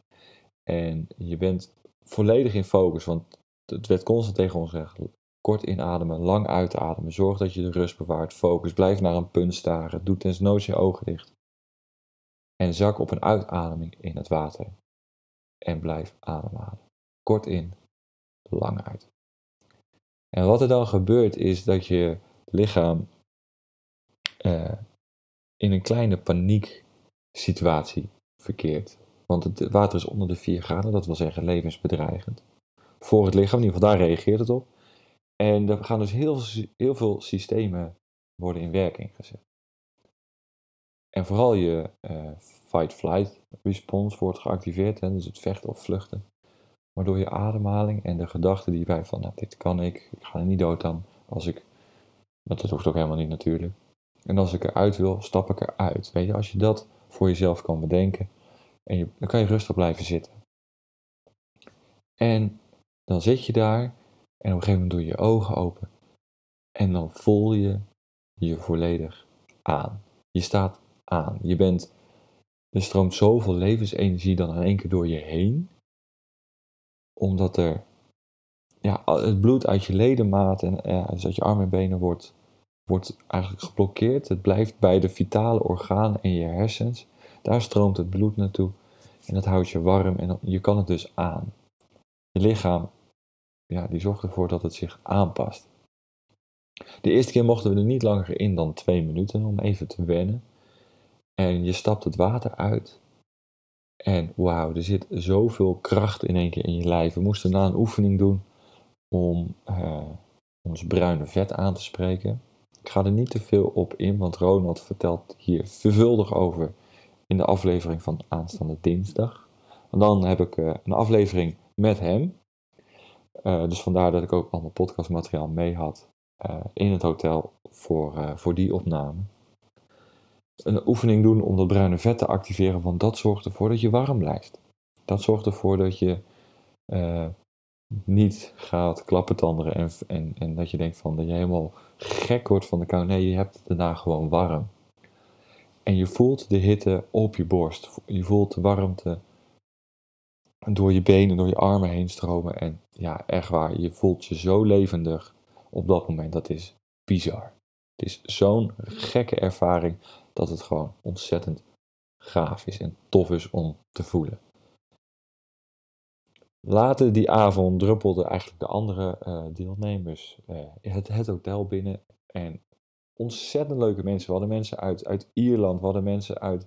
en 0.63 1.07
je 1.17 1.37
bent 1.37 1.75
volledig 2.03 2.55
in 2.55 2.65
focus, 2.65 3.05
want 3.05 3.39
het 3.65 3.87
werd 3.87 4.03
constant 4.03 4.37
tegen 4.37 4.61
ons 4.61 4.71
gezegd, 4.71 4.99
kort 5.41 5.63
inademen, 5.63 6.19
lang 6.19 6.47
uitademen, 6.47 7.13
zorg 7.13 7.39
dat 7.39 7.55
je 7.55 7.63
de 7.63 7.71
rust 7.71 7.99
bewaart, 7.99 8.33
focus, 8.33 8.73
blijf 8.73 9.01
naar 9.01 9.15
een 9.15 9.31
punt 9.31 9.55
staren, 9.55 10.05
doe 10.05 10.17
tensloot 10.17 10.65
je 10.65 10.75
ogen 10.75 11.07
dicht. 11.07 11.33
En 12.57 12.75
zak 12.75 12.99
op 12.99 13.11
een 13.11 13.23
uitademing 13.23 13.95
in 14.01 14.17
het 14.17 14.29
water 14.29 14.67
en 15.59 15.81
blijf 15.81 16.15
ademhalen. 16.21 16.81
Kort 17.23 17.47
in, 17.47 17.73
lang 18.43 18.83
uit. 18.83 19.09
En 20.37 20.47
wat 20.47 20.61
er 20.61 20.69
dan 20.69 20.87
gebeurt 20.87 21.37
is 21.37 21.65
dat 21.65 21.87
je 21.87 22.19
lichaam 22.45 23.09
uh, 24.47 24.73
in 25.57 25.73
een 25.73 25.83
kleine 25.83 26.19
panieksituatie 26.19 28.09
verkeert. 28.45 28.99
Want 29.27 29.45
het 29.45 29.71
water 29.71 29.99
is 29.99 30.05
onder 30.05 30.29
de 30.29 30.37
4 30.37 30.63
graden, 30.63 30.93
dat 30.93 31.07
wil 31.07 31.15
zeggen 31.15 31.45
levensbedreigend. 31.45 32.43
Voor 32.99 33.25
het 33.25 33.35
lichaam, 33.35 33.59
in 33.59 33.65
ieder 33.65 33.81
geval 33.81 33.97
daar 33.97 34.07
reageert 34.07 34.39
het 34.39 34.51
op. 34.51 34.67
En 35.37 35.69
er 35.69 35.85
gaan 35.85 35.99
dus 35.99 36.13
heel, 36.13 36.41
heel 36.77 36.95
veel 36.95 37.21
systemen 37.21 37.97
worden 38.43 38.63
in 38.63 38.71
werking 38.71 39.11
gezet. 39.15 39.41
En 41.11 41.27
vooral 41.27 41.55
je 41.55 41.91
uh, 42.11 42.31
fight-flight 42.39 43.41
response 43.63 44.19
wordt 44.19 44.39
geactiveerd, 44.39 45.01
dus 45.01 45.25
het 45.25 45.39
vechten 45.39 45.69
of 45.69 45.83
vluchten. 45.83 46.25
Maar 46.93 47.05
door 47.05 47.19
je 47.19 47.31
ademhaling 47.31 48.05
en 48.05 48.17
de 48.17 48.27
gedachte 48.27 48.71
die 48.71 48.85
bij 48.85 49.05
van, 49.05 49.21
nou, 49.21 49.33
dit 49.35 49.57
kan 49.57 49.83
ik, 49.83 50.09
ik 50.17 50.25
ga 50.25 50.39
er 50.39 50.45
niet 50.45 50.59
dood 50.59 50.85
aan 50.85 51.05
als 51.29 51.47
ik, 51.47 51.65
dat 52.43 52.71
hoeft 52.71 52.87
ook 52.87 52.95
helemaal 52.95 53.17
niet 53.17 53.29
natuurlijk. 53.29 53.73
En 54.25 54.39
als 54.39 54.53
ik 54.53 54.65
eruit 54.65 54.97
wil, 54.97 55.23
stap 55.23 55.51
ik 55.51 55.61
eruit. 55.61 56.13
Weet 56.13 56.27
je, 56.27 56.35
als 56.35 56.53
je 56.53 56.59
dat 56.59 56.87
voor 57.15 57.29
jezelf 57.29 57.63
kan 57.63 57.81
bedenken, 57.81 58.29
en 58.85 58.97
je, 58.97 59.09
dan 59.19 59.29
kan 59.29 59.41
je 59.41 59.47
rustig 59.47 59.75
blijven 59.75 60.05
zitten. 60.05 60.33
En 62.15 62.61
dan 63.05 63.23
zit 63.23 63.47
je 63.47 63.53
daar 63.53 63.95
en 64.45 64.53
op 64.53 64.59
een 64.59 64.65
gegeven 64.65 64.73
moment 64.73 64.91
doe 64.91 65.01
je 65.01 65.07
je 65.07 65.17
ogen 65.17 65.57
open. 65.57 65.91
En 66.79 66.93
dan 66.93 67.11
voel 67.11 67.53
je 67.53 67.81
je 68.35 68.57
volledig 68.57 69.27
aan. 69.63 70.03
Je 70.31 70.41
staat 70.41 70.81
aan. 71.05 71.39
Je 71.43 71.57
bent, 71.57 71.95
er 72.69 72.83
stroomt 72.83 73.15
zoveel 73.15 73.55
levensenergie 73.55 74.37
dan 74.37 74.57
in 74.57 74.63
één 74.63 74.77
keer 74.77 74.91
door 74.91 75.09
je 75.09 75.19
heen. 75.19 75.69
Omdat 77.21 77.57
er, 77.57 77.85
ja, 78.81 79.03
het 79.05 79.41
bloed 79.41 79.67
uit 79.67 79.85
je 79.85 79.95
ledematen 79.95 80.83
en 80.83 80.95
ja, 80.95 81.07
uit 81.07 81.35
je 81.35 81.43
armen 81.43 81.65
en 81.65 81.71
benen 81.71 81.99
wordt, 81.99 82.35
wordt 82.85 83.17
eigenlijk 83.27 83.63
geblokkeerd. 83.63 84.29
Het 84.29 84.43
blijft 84.43 84.79
bij 84.79 85.01
de 85.01 85.09
vitale 85.09 85.63
organen 85.63 86.19
in 86.23 86.35
je 86.35 86.47
hersens. 86.47 87.07
Daar 87.43 87.63
stroomt 87.63 87.97
het 87.97 88.11
bloed 88.11 88.37
naartoe 88.37 88.71
en 89.27 89.35
dat 89.35 89.45
houdt 89.45 89.69
je 89.69 89.81
warm 89.81 90.17
en 90.17 90.39
je 90.43 90.61
kan 90.61 90.77
het 90.77 90.87
dus 90.87 91.13
aan. 91.15 91.53
Je 92.31 92.41
lichaam, 92.41 92.91
ja, 93.67 93.87
die 93.87 94.01
zorgt 94.01 94.23
ervoor 94.23 94.49
dat 94.49 94.63
het 94.63 94.75
zich 94.75 95.01
aanpast. 95.03 95.69
De 97.01 97.11
eerste 97.11 97.33
keer 97.33 97.45
mochten 97.45 97.71
we 97.71 97.77
er 97.77 97.85
niet 97.85 98.03
langer 98.03 98.41
in 98.41 98.55
dan 98.55 98.73
twee 98.73 99.03
minuten 99.03 99.45
om 99.45 99.59
even 99.59 99.87
te 99.87 100.05
wennen. 100.05 100.43
En 101.35 101.65
je 101.65 101.73
stapt 101.73 102.05
het 102.05 102.17
water 102.17 102.55
uit. 102.55 103.01
En 103.97 104.33
wauw, 104.37 104.75
er 104.75 104.83
zit 104.83 105.07
zoveel 105.11 105.75
kracht 105.75 106.25
in 106.25 106.37
één 106.37 106.51
keer 106.51 106.65
in 106.65 106.77
je 106.77 106.89
lijf. 106.89 107.15
We 107.15 107.21
moesten 107.21 107.51
na 107.51 107.67
een 107.67 107.75
oefening 107.75 108.19
doen 108.19 108.43
om 109.09 109.55
uh, 109.67 110.09
ons 110.69 110.87
bruine 110.87 111.27
vet 111.27 111.53
aan 111.53 111.75
te 111.75 111.83
spreken. 111.83 112.43
Ik 112.85 112.91
ga 112.91 113.05
er 113.05 113.11
niet 113.11 113.31
te 113.31 113.41
veel 113.41 113.65
op 113.65 113.95
in, 113.95 114.17
want 114.17 114.37
Ronald 114.37 114.81
vertelt 114.81 115.35
hier 115.39 115.67
vervuldig 115.67 116.35
over 116.35 116.73
in 117.27 117.37
de 117.37 117.45
aflevering 117.45 118.03
van 118.03 118.21
aanstaande 118.29 118.77
dinsdag. 118.81 119.49
En 119.91 119.99
dan 119.99 120.25
heb 120.25 120.41
ik 120.41 120.57
uh, 120.57 120.75
een 120.85 120.93
aflevering 120.93 121.57
met 121.75 122.01
hem. 122.01 122.37
Uh, 123.43 123.69
dus 123.69 123.83
vandaar 123.83 124.11
dat 124.11 124.23
ik 124.23 124.33
ook 124.33 124.51
allemaal 124.51 124.71
podcastmateriaal 124.71 125.49
mee 125.49 125.75
had 125.75 126.09
uh, 126.47 126.65
in 126.73 126.93
het 126.93 127.03
hotel 127.03 127.53
voor, 127.71 128.39
voor 128.39 128.55
die 128.55 128.75
opname. 128.75 129.21
Een 130.63 130.89
oefening 130.89 131.23
doen 131.23 131.43
om 131.43 131.57
dat 131.57 131.67
bruine 131.67 131.99
vet 131.99 132.19
te 132.19 132.27
activeren, 132.27 132.81
want 132.81 133.01
dat 133.01 133.19
zorgt 133.19 133.45
ervoor 133.45 133.69
dat 133.69 133.81
je 133.81 133.91
warm 133.91 134.19
blijft. 134.19 134.61
Dat 135.05 135.23
zorgt 135.23 135.47
ervoor 135.47 135.77
dat 135.77 135.99
je 135.99 136.19
niet 138.05 138.53
gaat 138.57 139.05
klappentanderen 139.05 139.75
en, 139.75 139.91
en, 140.07 140.35
en 140.39 140.55
dat 140.55 140.71
je 140.71 140.77
denkt 140.77 140.97
van 140.97 141.17
dat 141.17 141.27
je 141.27 141.33
helemaal 141.33 141.73
gek 142.05 142.49
wordt 142.49 142.67
van 142.67 142.79
de 142.79 142.87
kou. 142.87 143.07
Nee, 143.07 143.29
je 143.29 143.37
hebt 143.37 143.55
het 143.55 143.67
daarna 143.67 143.95
gewoon 143.95 144.29
warm. 144.29 144.69
En 145.83 145.97
je 145.97 146.07
voelt 146.07 146.51
de 146.51 146.57
hitte 146.57 147.05
op 147.11 147.37
je 147.37 147.45
borst. 147.45 147.91
Je 148.07 148.23
voelt 148.23 148.55
de 148.55 148.61
warmte 148.61 149.19
door 150.73 150.93
je 150.93 151.03
benen, 151.03 151.37
door 151.37 151.49
je 151.49 151.55
armen 151.55 151.89
heen 151.89 152.09
stromen. 152.09 152.59
En 152.59 152.81
ja, 152.91 153.27
echt 153.27 153.49
waar, 153.49 153.81
je 153.81 153.91
voelt 153.91 154.25
je 154.25 154.35
zo 154.35 154.63
levendig 154.63 155.35
op 155.71 155.87
dat 155.87 156.09
moment. 156.09 156.33
Dat 156.33 156.51
is 156.51 156.75
bizar. 157.05 157.53
Het 157.97 158.07
is 158.07 158.23
zo'n 158.23 158.73
gekke 158.85 159.37
ervaring 159.37 159.97
dat 160.33 160.49
het 160.49 160.63
gewoon 160.63 160.93
ontzettend 161.03 161.63
gaaf 162.23 162.67
is 162.67 162.81
en 162.81 162.97
tof 163.09 163.31
is 163.31 163.51
om 163.51 163.77
te 163.91 164.03
voelen. 164.03 164.39
Later 166.67 167.13
die 167.13 167.31
avond 167.31 167.81
druppelden 167.81 168.27
eigenlijk 168.27 168.61
de 168.61 168.67
andere 168.67 169.19
uh, 169.27 169.45
deelnemers 169.53 170.39
uh, 170.47 170.57
het, 170.81 171.09
het 171.09 171.27
hotel 171.27 171.67
binnen. 171.67 172.01
En 172.27 172.61
ontzettend 173.17 173.79
leuke 173.79 174.03
mensen. 174.03 174.27
We 174.27 174.33
hadden 174.33 174.57
mensen 174.57 174.79
uit, 174.79 175.07
uit 175.07 175.31
Ierland, 175.33 175.79
we 175.79 175.85
hadden 175.85 176.05
mensen 176.05 176.41
uit 176.41 176.67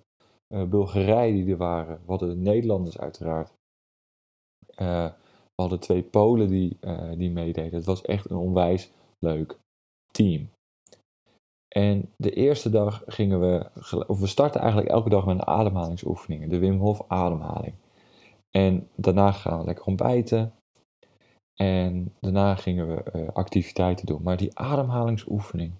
uh, 0.54 0.64
Bulgarije 0.64 1.34
die 1.34 1.52
er 1.52 1.58
waren. 1.58 1.96
We 1.96 2.12
hadden 2.12 2.42
Nederlanders 2.42 2.98
uiteraard. 2.98 3.54
We 4.76 5.14
hadden 5.56 5.80
twee 5.80 6.04
Polen 6.04 6.50
die, 6.50 6.80
die 7.16 7.32
meededen. 7.32 7.74
Het 7.74 7.86
was 7.86 8.02
echt 8.02 8.30
een 8.30 8.38
onwijs 8.38 8.92
leuk 9.20 9.60
team. 10.12 10.50
En 11.68 12.14
de 12.16 12.32
eerste 12.32 12.70
dag 12.70 13.04
gingen 13.06 13.40
we, 13.40 13.70
of 14.08 14.20
we 14.20 14.28
starten 14.28 14.62
eigenlijk 14.62 14.92
elke 14.92 15.10
dag 15.10 15.26
met 15.26 15.36
een 15.36 15.48
ademhalingsoefeningen, 15.48 16.50
de 16.50 16.60
Wim 16.60 16.80
Hof 16.80 17.02
ademhaling. 17.08 17.76
En 18.52 18.90
daarna 18.96 19.32
gaan 19.32 19.60
we 19.60 19.66
lekker 19.66 19.86
ontbijten. 19.86 20.54
En 21.56 22.14
daarna 22.20 22.56
gingen 22.56 22.88
we 22.88 23.32
activiteiten 23.34 24.06
doen. 24.06 24.24
Maar 24.24 24.38
die 24.38 24.58
ademhalingsoefening, 24.58 25.74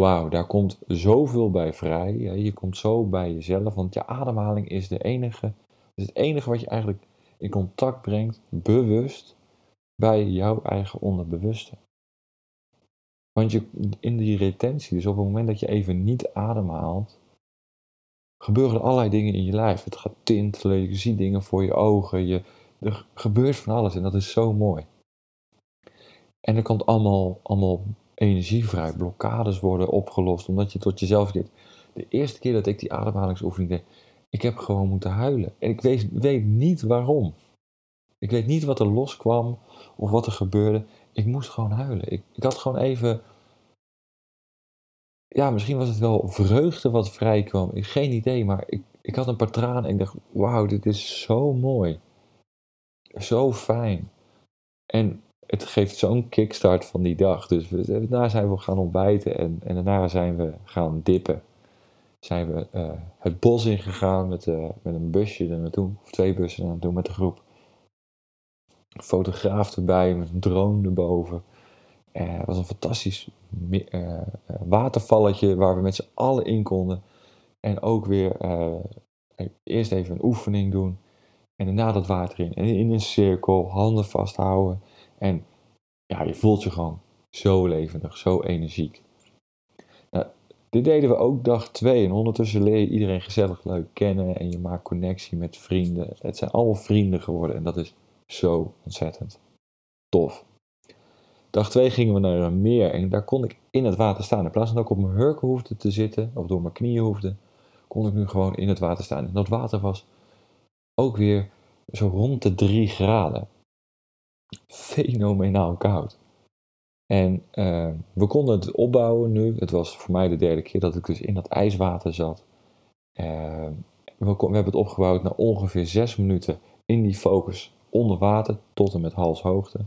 wauw, 0.00 0.28
daar 0.28 0.46
komt 0.46 0.78
zoveel 0.86 1.50
bij 1.50 1.72
vrij. 1.72 2.16
Je 2.16 2.52
komt 2.52 2.76
zo 2.76 3.04
bij 3.04 3.32
jezelf, 3.32 3.74
want 3.74 3.94
je 3.94 4.06
ademhaling 4.06 4.68
is, 4.68 4.88
de 4.88 4.98
enige, 4.98 5.52
is 5.94 6.06
het 6.06 6.16
enige 6.16 6.50
wat 6.50 6.60
je 6.60 6.66
eigenlijk 6.68 7.06
in 7.38 7.50
contact 7.50 8.02
brengt, 8.02 8.40
bewust, 8.48 9.36
bij 9.94 10.28
jouw 10.28 10.62
eigen 10.62 11.00
onderbewuste. 11.00 11.76
Want 13.32 13.52
je, 13.52 13.62
in 14.00 14.16
die 14.16 14.36
retentie, 14.36 14.96
dus 14.96 15.06
op 15.06 15.16
het 15.16 15.24
moment 15.24 15.46
dat 15.46 15.60
je 15.60 15.68
even 15.68 16.04
niet 16.04 16.32
ademhaalt, 16.32 17.18
gebeuren 18.46 18.80
allerlei 18.80 19.08
dingen 19.08 19.34
in 19.34 19.44
je 19.44 19.52
lijf. 19.52 19.84
Het 19.84 19.96
gaat 19.96 20.14
tintelen, 20.22 20.80
je 20.80 20.94
ziet 20.94 21.18
dingen 21.18 21.42
voor 21.42 21.64
je 21.64 21.74
ogen. 21.74 22.26
Je, 22.26 22.42
er 22.78 23.06
gebeurt 23.14 23.56
van 23.56 23.74
alles 23.74 23.94
en 23.94 24.02
dat 24.02 24.14
is 24.14 24.30
zo 24.30 24.52
mooi. 24.52 24.84
En 26.40 26.56
er 26.56 26.62
komt 26.62 26.86
allemaal, 26.86 27.40
allemaal 27.42 27.82
energie 28.14 28.68
vrij. 28.68 28.92
Blokkades 28.92 29.60
worden 29.60 29.88
opgelost 29.88 30.48
omdat 30.48 30.72
je 30.72 30.78
tot 30.78 31.00
jezelf 31.00 31.30
keert. 31.30 31.50
De 31.92 32.06
eerste 32.08 32.38
keer 32.38 32.52
dat 32.52 32.66
ik 32.66 32.78
die 32.78 32.92
ademhalingsoefening 32.92 33.70
deed, 33.70 33.82
ik 34.30 34.42
heb 34.42 34.56
gewoon 34.56 34.88
moeten 34.88 35.10
huilen. 35.10 35.54
En 35.58 35.70
ik 35.70 35.80
weet, 35.80 36.08
weet 36.12 36.44
niet 36.44 36.82
waarom. 36.82 37.34
Ik 38.18 38.30
weet 38.30 38.46
niet 38.46 38.64
wat 38.64 38.80
er 38.80 38.86
loskwam 38.86 39.58
of 39.96 40.10
wat 40.10 40.26
er 40.26 40.32
gebeurde. 40.32 40.84
Ik 41.12 41.26
moest 41.26 41.48
gewoon 41.48 41.70
huilen. 41.70 42.12
Ik, 42.12 42.22
ik 42.32 42.42
had 42.42 42.54
gewoon 42.54 42.78
even. 42.78 43.20
Ja, 45.28 45.50
misschien 45.50 45.76
was 45.76 45.88
het 45.88 45.98
wel 45.98 46.28
vreugde 46.28 46.90
wat 46.90 47.10
vrijkwam. 47.10 47.70
Ik, 47.72 47.86
geen 47.86 48.12
idee, 48.12 48.44
maar 48.44 48.64
ik, 48.66 48.82
ik 49.00 49.14
had 49.14 49.26
een 49.26 49.36
paar 49.36 49.50
tranen 49.50 49.84
en 49.84 49.90
ik 49.90 49.98
dacht: 49.98 50.16
wauw, 50.32 50.66
dit 50.66 50.86
is 50.86 51.20
zo 51.20 51.52
mooi. 51.52 52.00
Zo 53.18 53.52
fijn. 53.52 54.10
En 54.86 55.22
het 55.46 55.64
geeft 55.64 55.96
zo'n 55.96 56.28
kickstart 56.28 56.84
van 56.84 57.02
die 57.02 57.16
dag. 57.16 57.46
Dus 57.46 57.68
we, 57.68 57.84
daarna 57.86 58.28
zijn 58.28 58.50
we 58.50 58.58
gaan 58.58 58.78
ontbijten 58.78 59.38
en, 59.38 59.60
en 59.64 59.74
daarna 59.74 60.08
zijn 60.08 60.36
we 60.36 60.54
gaan 60.64 61.00
dippen. 61.02 61.42
Zijn 62.20 62.52
we 62.54 62.66
uh, 62.74 62.92
het 63.18 63.40
bos 63.40 63.64
ingegaan 63.64 64.28
met, 64.28 64.46
uh, 64.46 64.68
met 64.82 64.94
een 64.94 65.10
busje 65.10 65.48
er 65.48 65.58
naartoe, 65.58 65.90
of 66.02 66.10
twee 66.10 66.34
bussen 66.34 66.62
er 66.62 66.68
naartoe 66.68 66.92
met 66.92 67.06
de 67.06 67.12
groep. 67.12 67.42
Fotograaf 68.88 69.76
erbij 69.76 70.14
met 70.14 70.30
een 70.30 70.40
drone 70.40 70.88
erboven. 70.88 71.42
Uh, 72.20 72.44
was 72.44 72.58
een 72.58 72.64
fantastisch 72.64 73.28
watervalletje 74.64 75.56
waar 75.56 75.76
we 75.76 75.82
met 75.82 75.94
z'n 75.94 76.08
allen 76.14 76.44
in 76.44 76.62
konden. 76.62 77.02
En 77.60 77.82
ook 77.82 78.06
weer 78.06 78.36
eerst 79.62 79.92
even 79.92 80.14
een 80.14 80.24
oefening 80.24 80.72
doen. 80.72 80.98
En 81.56 81.66
daarna 81.66 81.92
dat 81.92 82.06
water 82.06 82.40
in. 82.40 82.54
En 82.54 82.64
in 82.64 82.90
een 82.90 83.00
cirkel, 83.00 83.70
handen 83.70 84.04
vasthouden. 84.04 84.82
En 85.18 85.44
ja, 86.06 86.22
je 86.22 86.34
voelt 86.34 86.62
je 86.62 86.70
gewoon 86.70 87.00
zo 87.30 87.66
levendig, 87.66 88.16
zo 88.16 88.42
energiek. 88.42 89.02
Nou, 90.10 90.26
dit 90.70 90.84
deden 90.84 91.10
we 91.10 91.16
ook 91.16 91.44
dag 91.44 91.70
2 91.70 92.04
en 92.04 92.12
ondertussen 92.12 92.62
leer 92.62 92.76
je 92.76 92.88
iedereen 92.88 93.20
gezellig 93.20 93.64
leuk 93.64 93.86
kennen 93.92 94.36
en 94.36 94.50
je 94.50 94.58
maakt 94.58 94.82
connectie 94.82 95.38
met 95.38 95.56
vrienden. 95.56 96.16
Het 96.18 96.36
zijn 96.36 96.50
allemaal 96.50 96.74
vrienden 96.74 97.22
geworden 97.22 97.56
en 97.56 97.62
dat 97.62 97.76
is 97.76 97.94
zo 98.26 98.72
ontzettend 98.84 99.40
tof. 100.08 100.44
Dag 101.56 101.70
2 101.70 101.90
gingen 101.90 102.14
we 102.14 102.20
naar 102.20 102.40
een 102.40 102.60
meer 102.60 102.90
en 102.90 103.08
daar 103.08 103.24
kon 103.24 103.44
ik 103.44 103.58
in 103.70 103.84
het 103.84 103.96
water 103.96 104.24
staan. 104.24 104.44
In 104.44 104.50
plaats 104.50 104.66
van 104.66 104.76
dat 104.76 104.90
ik 104.90 104.96
op 104.96 105.04
mijn 105.04 105.16
hurken 105.16 105.48
hoefde 105.48 105.76
te 105.76 105.90
zitten 105.90 106.30
of 106.34 106.46
door 106.46 106.60
mijn 106.60 106.72
knieën 106.72 107.02
hoefde, 107.02 107.34
kon 107.88 108.06
ik 108.06 108.12
nu 108.12 108.26
gewoon 108.26 108.54
in 108.54 108.68
het 108.68 108.78
water 108.78 109.04
staan. 109.04 109.26
En 109.26 109.32
dat 109.32 109.48
water 109.48 109.80
was 109.80 110.06
ook 110.94 111.16
weer 111.16 111.48
zo 111.92 112.08
rond 112.08 112.42
de 112.42 112.54
3 112.54 112.88
graden 112.88 113.48
fenomenaal 114.66 115.76
koud. 115.76 116.18
En 117.06 117.42
uh, 117.54 117.90
we 118.12 118.26
konden 118.26 118.58
het 118.58 118.70
opbouwen 118.70 119.32
nu. 119.32 119.56
Het 119.58 119.70
was 119.70 119.96
voor 119.96 120.12
mij 120.12 120.28
de 120.28 120.36
derde 120.36 120.62
keer 120.62 120.80
dat 120.80 120.96
ik 120.96 121.06
dus 121.06 121.20
in 121.20 121.34
dat 121.34 121.46
ijswater 121.46 122.14
zat. 122.14 122.44
Uh, 123.20 123.68
we, 124.18 124.36
we, 124.36 124.36
hebben 124.38 124.64
het 124.64 124.74
opgebouwd 124.74 125.22
na 125.22 125.32
ongeveer 125.36 125.86
zes 125.86 126.16
minuten 126.16 126.58
in 126.84 127.02
die 127.02 127.14
focus 127.14 127.74
onder 127.90 128.18
water 128.18 128.58
tot 128.72 128.94
en 128.94 129.00
met 129.00 129.12
halshoogte. 129.12 129.84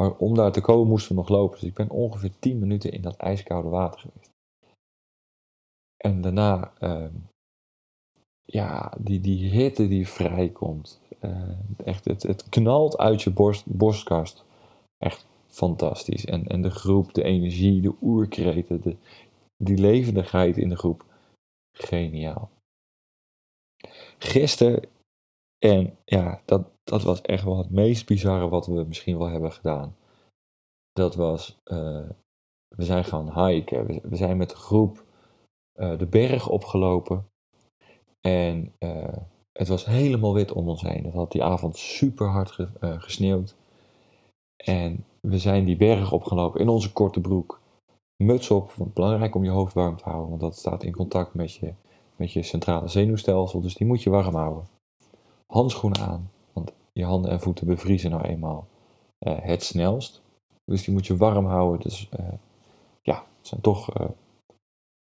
Maar 0.00 0.16
om 0.16 0.34
daar 0.34 0.52
te 0.52 0.60
komen 0.60 0.88
moesten 0.88 1.10
we 1.10 1.20
nog 1.20 1.28
lopen. 1.28 1.60
Dus 1.60 1.68
ik 1.68 1.74
ben 1.74 1.90
ongeveer 1.90 2.38
10 2.38 2.58
minuten 2.58 2.92
in 2.92 3.02
dat 3.02 3.16
ijskoude 3.16 3.68
water 3.68 4.00
geweest. 4.00 4.30
En 5.96 6.20
daarna, 6.20 6.72
uh, 6.80 7.06
ja, 8.44 8.92
die, 8.98 9.20
die 9.20 9.50
hitte 9.50 9.88
die 9.88 10.08
vrijkomt. 10.08 11.00
Uh, 11.20 11.58
echt, 11.84 12.04
het, 12.04 12.22
het 12.22 12.48
knalt 12.48 12.98
uit 12.98 13.22
je 13.22 13.30
borst, 13.30 13.66
borstkast. 13.66 14.44
Echt 14.98 15.26
fantastisch. 15.46 16.24
En, 16.24 16.46
en 16.46 16.62
de 16.62 16.70
groep, 16.70 17.14
de 17.14 17.22
energie, 17.22 17.80
de 17.80 17.94
oerkreten, 18.02 18.80
de, 18.82 18.96
die 19.56 19.78
levendigheid 19.78 20.56
in 20.56 20.68
de 20.68 20.76
groep. 20.76 21.04
Geniaal. 21.76 22.50
Gisteren, 24.18 24.88
en 25.58 25.98
ja, 26.04 26.40
dat, 26.44 26.73
dat 26.84 27.02
was 27.02 27.20
echt 27.20 27.44
wel 27.44 27.58
het 27.58 27.70
meest 27.70 28.06
bizarre 28.06 28.48
wat 28.48 28.66
we 28.66 28.84
misschien 28.84 29.18
wel 29.18 29.28
hebben 29.28 29.52
gedaan. 29.52 29.96
Dat 30.92 31.14
was, 31.14 31.60
uh, 31.64 32.08
we 32.76 32.84
zijn 32.84 33.04
gaan 33.04 33.46
hiken. 33.46 33.86
We, 33.86 34.16
zijn 34.16 34.36
met 34.36 34.50
de 34.50 34.56
groep 34.56 35.04
uh, 35.80 35.98
de 35.98 36.06
berg 36.06 36.48
opgelopen. 36.48 37.26
En 38.20 38.72
uh, 38.78 39.16
het 39.52 39.68
was 39.68 39.84
helemaal 39.84 40.34
wit 40.34 40.52
om 40.52 40.68
ons 40.68 40.82
heen. 40.82 41.04
Het 41.04 41.14
had 41.14 41.32
die 41.32 41.44
avond 41.44 41.76
super 41.76 42.28
hard 42.28 42.50
ge, 42.50 42.68
gesneeuwd. 42.80 43.56
En 44.64 45.04
we 45.20 45.38
zijn 45.38 45.64
die 45.64 45.76
berg 45.76 46.12
opgelopen 46.12 46.60
in 46.60 46.68
onze 46.68 46.92
korte 46.92 47.20
broek. 47.20 47.60
Muts 48.16 48.50
op, 48.50 48.72
want 48.72 48.94
belangrijk 48.94 49.34
om 49.34 49.44
je 49.44 49.50
hoofd 49.50 49.74
warm 49.74 49.96
te 49.96 50.04
houden, 50.04 50.28
want 50.28 50.40
dat 50.40 50.56
staat 50.56 50.82
in 50.82 50.92
contact 50.92 51.34
met 51.34 51.54
je, 51.54 51.72
met 52.16 52.32
je 52.32 52.42
centrale 52.42 52.88
zenuwstelsel, 52.88 53.60
dus 53.60 53.74
die 53.74 53.86
moet 53.86 54.02
je 54.02 54.10
warm 54.10 54.34
houden. 54.34 54.66
Handschoenen 55.46 56.00
aan, 56.00 56.30
je 56.94 57.04
handen 57.04 57.30
en 57.30 57.40
voeten 57.40 57.66
bevriezen 57.66 58.10
nou 58.10 58.22
eenmaal 58.22 58.66
uh, 59.20 59.34
het 59.40 59.62
snelst. 59.62 60.22
Dus 60.64 60.84
die 60.84 60.94
moet 60.94 61.06
je 61.06 61.16
warm 61.16 61.46
houden. 61.46 61.80
Dus 61.80 62.08
uh, 62.20 62.32
ja, 63.02 63.14
het 63.38 63.46
zijn 63.46 63.60
toch 63.60 63.88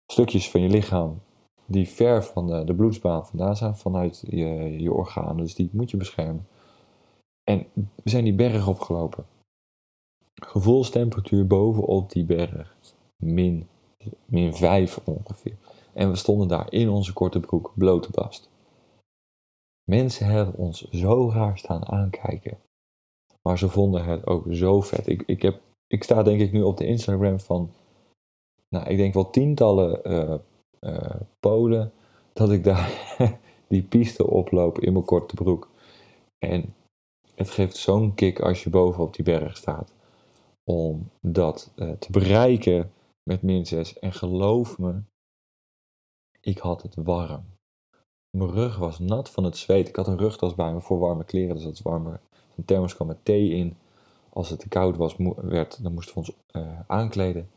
stukjes 0.05 0.49
van 0.49 0.61
je 0.61 0.69
lichaam 0.69 1.19
die 1.65 1.87
ver 1.87 2.23
van 2.23 2.47
de, 2.47 2.63
de 2.63 2.75
bloedsbaan 2.75 3.25
vandaan 3.25 3.55
zijn, 3.55 3.75
vanuit 3.75 4.23
je, 4.29 4.75
je 4.81 4.93
organen. 4.93 5.37
Dus 5.37 5.55
die 5.55 5.69
moet 5.71 5.91
je 5.91 5.97
beschermen. 5.97 6.47
En 7.43 7.65
we 7.75 8.09
zijn 8.09 8.23
die 8.23 8.35
berg 8.35 8.67
opgelopen. 8.67 9.25
Gevoelstemperatuur 10.33 11.47
bovenop 11.47 12.11
die 12.11 12.25
berg. 12.25 12.75
Min, 13.15 13.67
min 14.25 14.53
5 14.53 14.99
ongeveer. 15.03 15.57
En 15.93 16.09
we 16.09 16.15
stonden 16.15 16.47
daar 16.47 16.71
in 16.71 16.89
onze 16.89 17.13
korte 17.13 17.39
broek, 17.39 17.71
blote 17.75 18.09
bast. 18.11 18.49
Mensen 19.85 20.25
hebben 20.25 20.55
ons 20.55 20.89
zo 20.89 21.29
raar 21.31 21.57
staan 21.57 21.85
aankijken. 21.85 22.57
Maar 23.41 23.57
ze 23.57 23.69
vonden 23.69 24.05
het 24.05 24.27
ook 24.27 24.45
zo 24.49 24.81
vet. 24.81 25.07
Ik, 25.07 25.23
ik, 25.25 25.41
heb, 25.41 25.61
ik 25.87 26.03
sta 26.03 26.23
denk 26.23 26.41
ik 26.41 26.51
nu 26.51 26.61
op 26.61 26.77
de 26.77 26.85
Instagram 26.85 27.39
van, 27.39 27.71
nou, 28.69 28.87
ik 28.87 28.97
denk 28.97 29.13
wel 29.13 29.29
tientallen 29.29 30.11
uh, 30.11 30.35
uh, 30.79 31.21
Polen, 31.39 31.91
dat 32.33 32.51
ik 32.51 32.63
daar 32.63 33.17
die 33.67 33.83
piste 33.83 34.27
oploop 34.27 34.79
in 34.79 34.93
mijn 34.93 35.05
korte 35.05 35.35
broek. 35.35 35.69
En 36.37 36.75
het 37.35 37.49
geeft 37.49 37.75
zo'n 37.75 38.13
kick 38.13 38.39
als 38.39 38.63
je 38.63 38.69
boven 38.69 39.03
op 39.03 39.15
die 39.15 39.25
berg 39.25 39.57
staat. 39.57 39.93
Om 40.63 41.09
dat 41.21 41.71
uh, 41.75 41.91
te 41.91 42.11
bereiken 42.11 42.91
met 43.23 43.41
min 43.41 43.65
6. 43.65 43.99
En 43.99 44.13
geloof 44.13 44.77
me, 44.77 45.01
ik 46.41 46.57
had 46.57 46.81
het 46.81 46.95
warm. 46.95 47.54
Mijn 48.35 48.51
rug 48.51 48.77
was 48.77 48.99
nat 48.99 49.29
van 49.29 49.43
het 49.43 49.57
zweet. 49.57 49.87
Ik 49.87 49.95
had 49.95 50.07
een 50.07 50.17
rugtas 50.17 50.55
bij 50.55 50.73
me 50.73 50.81
voor 50.81 50.99
warme 50.99 51.23
kleren, 51.23 51.55
dus 51.55 51.63
dat 51.63 51.73
is 51.73 51.81
warmer. 51.81 52.19
Een 52.55 52.65
thermos 52.65 52.95
kwam 52.95 53.07
met 53.07 53.25
thee 53.25 53.49
in. 53.49 53.77
Als 54.29 54.49
het 54.49 54.59
te 54.59 54.67
koud 54.67 54.97
was, 54.97 55.15
werd, 55.35 55.83
dan 55.83 55.93
moesten 55.93 56.13
we 56.13 56.19
ons 56.19 56.31
uh, 56.51 56.79
aankleden. 56.87 57.49